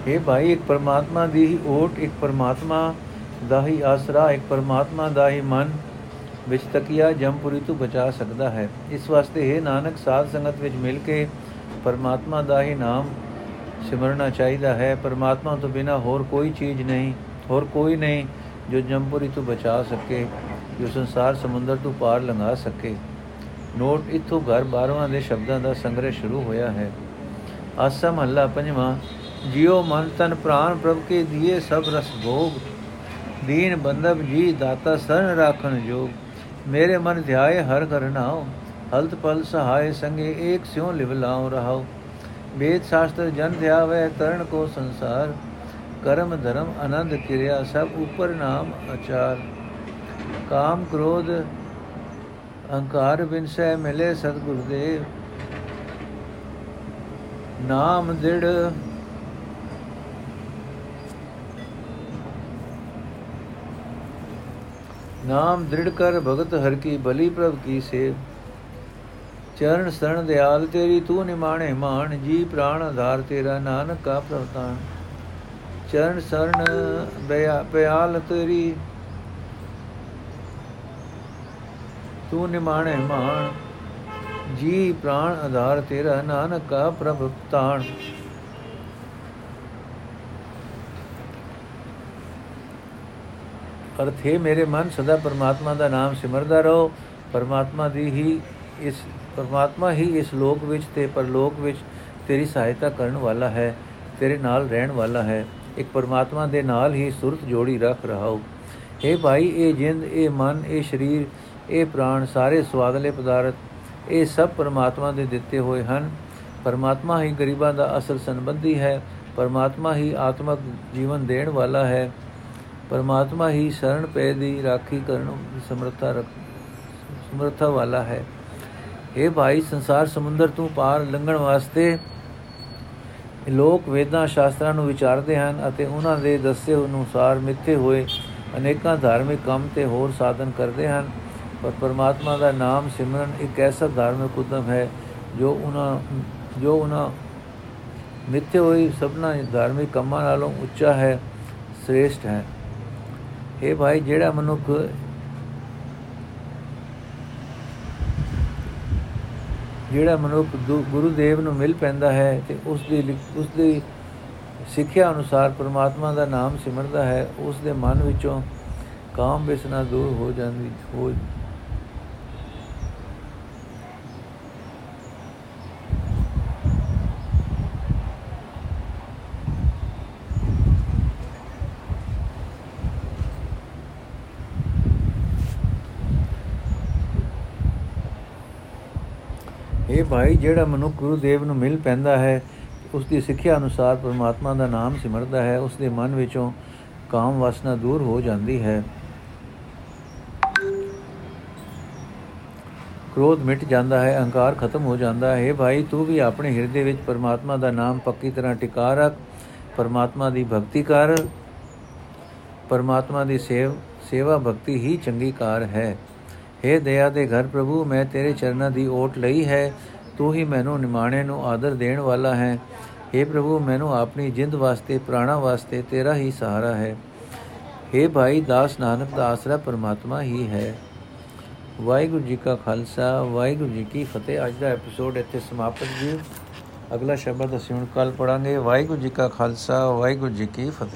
ਇਹ 0.08 0.20
ਭਾਈ 0.20 0.52
ਇੱਕ 0.52 0.62
ਪਰਮਾਤਮਾ 0.62 1.26
ਦੀ 1.28 1.46
ਹੀ 1.46 1.58
ਓਟ 1.68 2.00
ਇੱਕ 2.00 2.12
ਪਰਮਾਤਮਾ 2.22 2.94
ਦਾ 3.50 3.62
ਹੀ 3.68 3.80
ਆਸਰਾ 3.82 4.30
ਇੱਕ 4.32 4.42
ਪਰਮਾਤਮਾ 4.50 5.08
ਦਾ 5.10 5.30
ਹੀ 5.30 5.42
ਮਨ 5.42 5.72
ਵਿੱਚ 6.50 6.64
ਤਕੀਆ 6.74 7.12
ਜੰਪੁਰੀ 7.12 7.60
ਤੋਂ 7.60 7.76
ਬਚਾ 7.76 8.12
ਸਕਦਾ 8.12 8.50
ਹੈ। 8.50 8.70
ਇਸ 8.92 9.10
ਵਾਸਤੇ 9.10 9.56
ਹੈ 9.56 9.62
ਨਾਨਕ, 9.62 9.98
ਸਾਧ 9.98 10.32
ਸੰਗਤ 10.32 10.60
ਵਿੱਚ 10.60 10.76
ਮਿਲ 10.76 11.00
ਕੇ 11.06 11.28
ਪਰਮਾਤਮਾ 11.86 12.42
ਦਾ 12.42 12.62
ਹੀ 12.62 12.76
ਨਾਮ 12.76 13.10
ਸਿਮਰਨਾ 13.90 14.30
ਚਾਹੀਦਾ 14.30 14.74
ਹੈ। 14.74 14.96
ਪਰਮਾਤਮਾ 14.96 15.56
ਤੋਂ 15.56 15.70
ਬਿਨਾ 15.70 15.98
ਹੋਰ 15.98 16.24
ਕੋਈ 16.24 16.50
ਚੀਜ਼ 16.50 16.82
ਨਹੀਂ, 16.82 17.14
ਹੋਰ 17.50 17.66
ਕੋਈ 17.66 17.96
ਨਹੀਂ 17.96 18.26
ਜੋ 18.72 18.82
ਜੰਪੁਰੀ 18.82 19.28
ਤੋਂ 19.28 19.44
ਬਚਾ 19.44 19.84
ਸਕੇ, 19.84 20.26
ਜੋ 20.82 20.88
ਸੰਸਾਰ 20.88 21.36
ਸਮੁੰਦਰ 21.36 21.76
ਤੋਂ 21.76 21.94
ਪਾਰ 21.94 22.22
ਲੰਘਾ 22.22 22.56
ਸਕੇ। 22.56 22.96
ਨੋਟ, 23.78 24.10
ਇਥੋਂ 24.10 24.42
ਘਰ 24.42 24.64
12ਵਾਂ 24.64 25.10
ਦੇ 25.10 25.22
ਸ਼ਬਦਾਂ 25.22 25.60
ਦਾ 25.60 25.74
ਸੰਗ੍ਰਹਿ 25.74 26.12
ਸ਼ੁਰੂ 26.12 26.42
ਹੋਇਆ 26.42 26.72
ਹੈ। 26.72 26.92
ਆਸਾ 27.80 28.12
ਮਹੱਲਾ 28.12 28.48
ਪੰਜਵਾਂ, 28.48 28.96
ਜਿਉ 29.54 29.82
ਮਨ 29.84 30.10
ਤਨ 30.18 30.36
ਪ੍ਰਾਨ 30.36 30.78
ਪ੍ਰਭ 30.78 30.98
ਕੇ 31.10 31.24
ਦੀਏ 31.24 31.60
ਸਭ 31.60 31.84
ਰਸ 31.96 32.12
ਭੋਗ। 32.24 32.60
ਦੀਨ 33.48 33.76
ਬੰਦਬ 33.76 34.22
ਜੀ 34.22 34.52
ਦਾਤਾ 34.52 34.98
ਸਰਨ 34.98 35.26
ਰਾਖਣ 35.26 35.80
ਜੋਗ। 35.80 36.10
ਮੇਰੇ 36.68 36.98
ਮਨ 36.98 37.22
ਧਿਆਏ 37.22 37.62
ਹਰ 37.64 37.86
ਕਰਨਾਉ 37.86 38.44
ਹਲਤ 38.94 39.16
ਪਲ 39.16 39.44
ਸਹਾਇ 39.44 39.92
ਸੰਗੇ 39.92 40.36
ਏਕ 40.44 40.66
ਸਿਉ 40.66 40.92
ਲਿਵ 40.92 41.12
ਲਾਉ 41.14 41.50
ਰਹਾਉ। 41.50 41.84
ਵੇਦ 42.58 42.84
ਸ਼ਾਸਤਰ 42.84 43.30
ਜਨ 43.30 43.54
ਧਿਆਵੇ 43.60 44.08
ਤਰਨ 44.20 44.44
ਕੋ 44.44 44.66
ਸੰਸਾਰ, 44.68 45.34
ਕਰਮ 46.04 46.36
ਧਰਮ 46.36 46.72
ਆਨੰਦ 46.82 47.16
ਕਿਰਿਆ 47.18 47.64
ਸਭ 47.64 47.88
ਉਪਰ 48.00 48.30
ਨਾਮ 48.36 48.72
ਅਚਾਰ 48.94 49.38
ਕਾਮ 50.50 50.84
ਕ੍ਰੋਧ 50.92 51.30
ਅਹੰਕਾਰ 52.72 53.26
ਬਿਨਸੈ 53.26 53.76
ਮਿਲੇ 53.78 54.14
ਸਤਗੁਰਦੇਵ 54.16 55.04
ਨਾਮ 57.62 58.14
ਦਿੜ 58.22 58.46
ਨਾਮ 65.26 65.64
ਦ੍ਰਿੜ 65.66 65.90
ਕਰ 65.90 66.20
ਭਗਤ 66.20 66.54
ਹਰ 66.56 66.76
ਕੀ 66.76 66.98
ਬਲੀ 66.98 67.30
ਪ੍ਰਭ 67.30 67.56
ਕੀ 67.66 67.80
ਸੇਵ। 67.82 68.14
ਚਰਨ 69.60 69.90
ਸਰਣ 69.90 70.24
ਦਿਆਲ 70.24 70.66
ਤੇਰੀ 70.68 71.00
ਤੂੰ 71.00 71.26
ਨਿਮਾਣੇ 71.26 71.72
ਮਾਣ, 71.74 72.16
ਜੀ 72.18 72.44
ਪ੍ਰਾਣ 72.44 72.82
ਆਧਾਰ 72.82 73.22
ਤੇਰਾ 73.22 73.58
ਨਾਨਕ 73.60 73.98
ਕਾ 74.04 74.20
ਪ੍ਰਵਤਾਨ 74.20 74.76
ਚਰਨ 75.92 76.20
ਸਰਣ 76.20 76.64
ਬਿਆਲ 77.72 78.20
ਤੇਰੀ, 78.30 78.74
ਤੂੰ 82.32 82.50
ਨਿਮਾਣੇ 82.50 82.96
ਮਾਣ, 83.00 83.50
ਜੀ 84.60 84.92
ਪ੍ਰਾਣ 84.94 85.36
ਆਧਾਰ 85.36 85.82
ਤੇਰਾ 85.82 86.22
ਨਾਨਕ 86.22 86.62
ਕਾ 86.70 86.90
ਪ੍ਰਭ 86.90 87.30
ਤਾਣ 94.02 94.12
ਅਰਥ 94.12 94.26
ਹੈ 94.26 94.40
ਮੇਰੇ 94.40 94.66
ਮਨ 94.66 94.90
ਸਦਾ 94.90 95.16
ਪਰਮਾਤਮਾ 95.16 95.74
ਦਾ 95.74 95.88
ਨਾਮ 95.88 96.14
ਸਿਮਰਦਾ 96.14 96.62
ਰਹੋ। 96.62 96.92
ਪਰਮਾਤਮਾ 97.34 97.90
ਦੀ 97.90 98.10
ਹੀ 98.12 98.40
ਇਸ, 98.82 98.96
ਪਰਮਾਤਮਾ 99.38 99.92
ਹੀ 99.92 100.18
ਇਸ 100.18 100.34
ਲੋਕ 100.34 100.64
ਵਿੱਚ 100.64 100.84
ਤੇ 100.96 101.08
ਪਰਲੋਕ 101.08 101.60
ਵਿੱਚ 101.60 101.78
ਤੇਰੀ 102.28 102.46
ਸਹਾਇਤਾ 102.46 102.90
ਕਰਨ 102.90 103.18
ਵਾਲਾ 103.18 103.50
ਹੈ, 103.50 103.76
ਤੇਰੇ 104.20 104.38
ਨਾਲ 104.38 104.68
ਰਹਿਣ 104.68 104.92
ਵਾਲਾ 104.92 105.24
ਹੈ। 105.24 105.46
ਇੱਕ 105.78 105.90
ਪਰਮਾਤਮਾ 105.94 106.46
ਦੇ 106.46 106.62
ਨਾਲ 106.62 106.94
ਹੀ 106.94 107.12
ਸੁਰਤ 107.12 107.46
ਜੋੜੀ 107.46 107.78
ਰੱਖ 107.78 108.06
ਰਹਾਓ। 108.06 108.42
हे 109.06 109.18
ਭਾਈ, 109.18 109.48
ਇਹ 109.48 109.74
ਜਿੰਦ, 109.74 110.04
ਇਹ 110.04 110.30
ਮਨ, 110.30 110.64
ਇਹ 110.68 110.84
ਸਰੀਰ, 110.84 111.26
ਇਹ 111.70 111.86
ਪ੍ਰਾਣ 111.86 112.26
ਸਾਰੇ 112.26 112.64
ਸਵਾਦਲੇ 112.64 113.12
ਪਦਾਰਥ, 113.12 113.54
ਇਹ 114.10 114.26
ਸਭ 114.26 114.50
ਪਰਮਾਤਮਾ 114.50 115.12
ਦੇ 115.12 115.26
ਦਿੱਤੇ 115.26 115.60
ਹੋਏ 115.60 115.84
ਹਨ। 115.84 116.10
ਪਰਮਾਤਮਾ 116.64 117.24
ਹੀ 117.24 117.32
ਗਰੀਬਾਂ 117.32 117.74
ਦਾ 117.74 117.98
ਅਸਲ 117.98 118.20
ਸੰਬੰਧੀ 118.20 118.80
ਹੈ, 118.80 119.02
ਪਰਮਾਤਮਾ 119.36 119.96
ਹੀ 119.96 120.14
ਆਤਮਕ 120.14 120.60
ਜੀਵਨ 120.96 121.26
ਦੇਣ 121.26 121.50
ਵਾਲਾ 121.50 121.86
ਹੈ। 121.86 122.12
ਪਰਮਾਤਮਾ 122.92 123.50
ਹੀ 123.50 123.70
ਸ਼ਰਨ 123.72 124.06
ਪੈ 124.06 124.32
ਦੀ 124.34 124.62
ਰਾਖੀ 124.64 125.00
ਕਰਨ 125.08 125.26
ਦੀ 125.54 125.60
ਸਮਰੱਥਾ 125.70 126.12
ਰੱਖ 126.12 126.26
ਸਮਰੱਥਾ 127.32 127.68
ਵਾਲਾ 127.70 128.02
ਹੈ। 128.04 128.24
ਇਹ 129.18 129.30
ਭਾਈ, 129.30 129.62
ਸੰਸਾਰ 129.62 130.08
ਸਮੁੰਦਰ 130.08 130.48
ਤੋਂ 130.48 130.68
ਪਾਰ 130.70 131.06
ਲੰਘਣ 131.06 131.36
ਵਾਸਤੇ 131.36 131.98
ਲੋਕ 133.50 133.88
ਵੇਦਾਂ 133.90 134.26
ਸ਼ਾਸਤਰਾਂ 134.28 134.74
ਨੂੰ 134.74 134.86
ਵਿਚਾਰਦੇ 134.88 135.38
ਹਨ 135.38 135.68
ਅਤੇ 135.68 135.86
ਉਹਨਾਂ 135.86 136.18
ਦੇ 136.18 136.38
ਦੱਸੇ 136.38 136.76
ਅਨੁਸਾਰ 136.76 137.40
ਮਿੱਥੇ 137.40 137.76
ਹੋਏ 137.76 138.06
ਅਨੇਕਾਂ 138.58 138.98
ਧਾਰਮਿਕ 138.98 139.40
ਕੰਮ 139.46 139.68
ਤੇ 139.76 139.86
ਹੋਰ 139.86 140.12
ਸਾਧਨ 140.20 140.52
ਕਰਦੇ 140.58 140.88
ਹਨ। 140.88 141.10
ਪਰ 141.64 141.72
ਪਰਮਾਤਮਾ 141.82 142.38
ਦਾ 142.38 142.52
ਨਾਮ 142.52 142.90
ਸਿਮਰਨ 142.98 143.32
ਇੱਕ 143.42 143.60
ਐਸਾ 143.60 143.88
ਧਾਰਮਿਕ 143.88 144.38
ਉਦਮ 144.38 144.70
ਹੈ 144.70 144.88
ਜੋ 145.40 145.52
ਉਹਨਾਂ 145.54 146.00
ਜੋ 146.60 146.76
ਉਹਨਾਂ 146.76 147.10
ਮਿੱਥੇ 148.32 148.60
ਹੋਈ 148.60 148.90
ਸਭਨਾ 149.00 149.34
ਧਾਰਮਿਕ 149.54 149.92
ਕੰਮਾਂ 149.92 150.24
ਨਾਲੋਂ 150.24 150.52
ਉੱਚਾ 150.64 150.94
ਹੈ, 150.94 151.20
ਸ੍ਰੇਸ਼ਟ 151.86 152.26
ਹੈ। 152.26 152.44
ਇਹ 153.64 153.76
ਭਾਈ, 153.76 154.00
ਜਿਹੜਾ 154.00 154.32
ਮਨੁੱਖ 154.32 154.70
ਜਿਹੜਾ 159.92 160.16
ਮਨੁੱਖ 160.18 160.56
ਗੁਰੂ 160.92 161.10
ਦੇਵ 161.10 161.42
ਨੂੰ 161.42 161.54
ਮਿਲ 161.54 161.74
ਪੈਂਦਾ 161.74 162.12
ਹੈ 162.12 162.42
ਤੇ 162.48 162.58
ਉਸ 162.68 162.82
ਦੀ 162.90 163.16
ਉਸ 163.38 163.48
ਦੀ 163.58 163.82
ਸਿੱਖਿਆ 164.70 165.12
ਅਨੁਸਾਰ 165.12 165.50
ਪ੍ਰਮਾਤਮਾ 165.50 166.12
ਦਾ 166.14 166.26
ਨਾਮ 166.26 166.58
ਸਿਮਰਦਾ 166.58 167.04
ਹੈ 167.06 167.28
ਉਸ 167.40 167.56
ਦੇ 167.64 167.72
ਮਨ 167.76 168.04
ਵਿੱਚੋਂ 168.04 168.42
ਕਾਮ 169.16 169.46
ਬਿਸਨਾ 169.46 169.84
ਦੂਰ 169.84 170.14
ਹੋ 170.14 170.32
ਜਾਂਦੀ, 170.32 170.70
ਹੋ 170.96 171.12
ਇਹ 189.90 190.04
ਭਾਈ 190.04 190.36
ਜਿਹੜਾ 190.36 190.66
ਮਨੁੱਖ 190.66 190.96
ਗੁਰੂ 190.96 191.16
ਦੇਵ 191.16 191.44
ਨੂੰ 191.44 191.56
ਮਿਲ 191.56 191.78
ਪੈਂਦਾ 191.78 192.18
ਹੈ 192.18 192.42
ਉਸ 192.94 193.06
ਦੀ 193.06 193.22
ਸਿੱਖਿਆ 193.22 193.58
ਅਨੁਸਾਰ 193.58 193.96
ਪਰਮਾਤਮਾ 193.96 194.54
ਦਾ 194.54 194.68
ਨਾਮ 194.68 194.96
ਸਿਮਰਦਾ 195.04 195.42
ਹੈ 195.42 195.60
ਉਸ 195.60 195.76
ਦੇ 195.76 195.90
ਮਨ 195.90 196.16
ਵਿੱਚੋਂ 196.16 196.52
ਕਾਮ 197.10 197.40
ਵਾਸਨਾ 197.40 197.76
ਦੂਰ 197.76 198.02
ਹੋ 198.02 198.22
ਜਾਂਦੀ 198.22 198.62
ਹੈ। 198.62 198.84
ਕ੍ਰੋਧ 203.16 203.40
ਮਿਟ 203.40 203.66
ਜਾਂਦਾ 203.66 204.02
ਹੈ, 204.02 204.20
ਅਹੰਕਾਰ 204.20 204.54
ਖਤਮ 204.54 204.86
ਹੋ 204.86 204.98
ਜਾਂਦਾ 204.98 205.36
ਹੈ 205.36 205.54
ਭਾਈ, 205.54 205.84
ਤੂੰ 205.84 206.06
ਵੀ 206.06 206.20
ਆਪਣੇ 206.20 206.58
ਹਿਰਦੇ 206.58 206.84
ਵਿੱਚ 206.84 206.98
ਪਰਮਾਤਮਾ 207.08 207.58
ਦਾ 207.58 207.72
ਨਾਮ 207.72 208.00
ਪੱਕੀ 208.00 208.32
ਤਰ੍ਹਾਂ 208.32 208.56
ਟਿਕਾ 208.56 208.94
ਰੱਖ। 208.94 209.16
ਪਰਮਾਤਮਾ 209.78 210.30
ਦੀ 210.30 210.44
ਭਗਤੀ 210.44 210.84
ਕਰ। 210.84 211.18
ਪਰਮਾਤਮਾ 212.70 213.24
ਦੀ 213.24 213.38
ਸੇਵ, 213.38 213.74
ਸੇਵਾ 214.10 214.38
ਭਗਤੀ 214.38 214.76
ਹੀ 214.76 214.98
ਚੰਗੀ 214.98 215.32
ਕਾਰ 215.32 215.64
ਹੈ। 215.64 215.98
हे 216.65 216.79
ਦਇਆ 216.81 217.09
ਦੇ 217.11 217.27
ਘਰ 217.27 217.47
ਪ੍ਰਭੂ 217.47 217.85
ਮੈਂ 217.85 218.05
ਤੇਰੇ 218.05 218.33
ਚਰਨਾਂ 218.33 218.71
ਦੀ 218.71 218.87
ਓਟ 218.95 219.19
ਲਈ 219.19 219.45
ਹੈ 219.45 219.73
ਤੂੰ 220.19 220.33
ਹੀ 220.35 220.45
ਮੈਨੂੰ 220.45 220.79
ਨਿਮਾਣੇ 220.81 221.23
ਨੂੰ 221.23 221.45
ਆਦਰ 221.47 221.75
ਦੇਣ 221.75 222.01
ਵਾਲਾ 222.01 222.35
ਹੈ 222.35 222.57
हे 223.07 223.27
ਪ੍ਰਭੂ 223.27 223.59
ਮੈਨੂੰ 223.61 223.93
ਆਪਣੀ 223.95 224.31
ਜਿੰਦ 224.31 224.55
ਵਾਸਤੇ 224.55 224.99
ਪ੍ਰਾਣਾ 224.99 225.37
ਵਾਸਤੇ 225.39 225.83
ਤੇਰਾ 225.91 226.15
ਹੀ 226.15 226.31
ਸਹਾਰਾ 226.31 226.75
ਹੈ 226.75 226.97
हे 227.89 228.09
ਭਾਈ 228.11 228.41
ਦਾਸ 228.43 228.79
ਨਾਨਕ 228.81 229.15
ਦਾ 229.17 229.29
ਆਸਰਾ 229.29 229.57
ਪਰਮਾਤਮਾ 229.57 230.23
ਹੀ 230.23 230.47
ਹੈ 230.49 230.75
ਵਾਹਿਗੁਰੂ 231.81 232.23
ਜੀ 232.23 232.37
ਕਾ 232.37 232.55
ਖਾਲਸਾ 232.57 233.11
ਵਾਹਿਗੁਰੂ 233.25 233.69
ਜੀ 233.69 233.85
ਕੀ 233.85 234.05
ਫਤਿਹ 234.05 234.47
ਅੱਜ 234.47 234.55
ਦਾ 234.61 234.69
ਐਪੀਸੋਡ 234.69 235.17
ਇੱਥੇ 235.17 235.41
ਸਮਾਪਤ 235.41 236.01
ਜੀ 236.01 236.19
ਅਗਲਾ 236.95 237.15
ਸ਼ਬਦ 237.17 237.57
ਅਸੀਂ 237.57 237.75
ਹੁਣ 237.75 237.85
ਕੱਲ 237.95 238.11
ਪੜਾਂਗੇ 238.11 238.57
ਵਾਹਿਗੁਰੂ 238.59 239.01
ਜੀ 239.01 239.09
ਕਾ 239.11 239.29
ਖਾਲਸਾ 239.29 239.85
ਵਾਹਿਗੁਰੂ 239.89 240.33
ਜੀ 240.33 240.47
ਕੀ 240.47 240.69
ਫਤਿਹ 240.71 240.95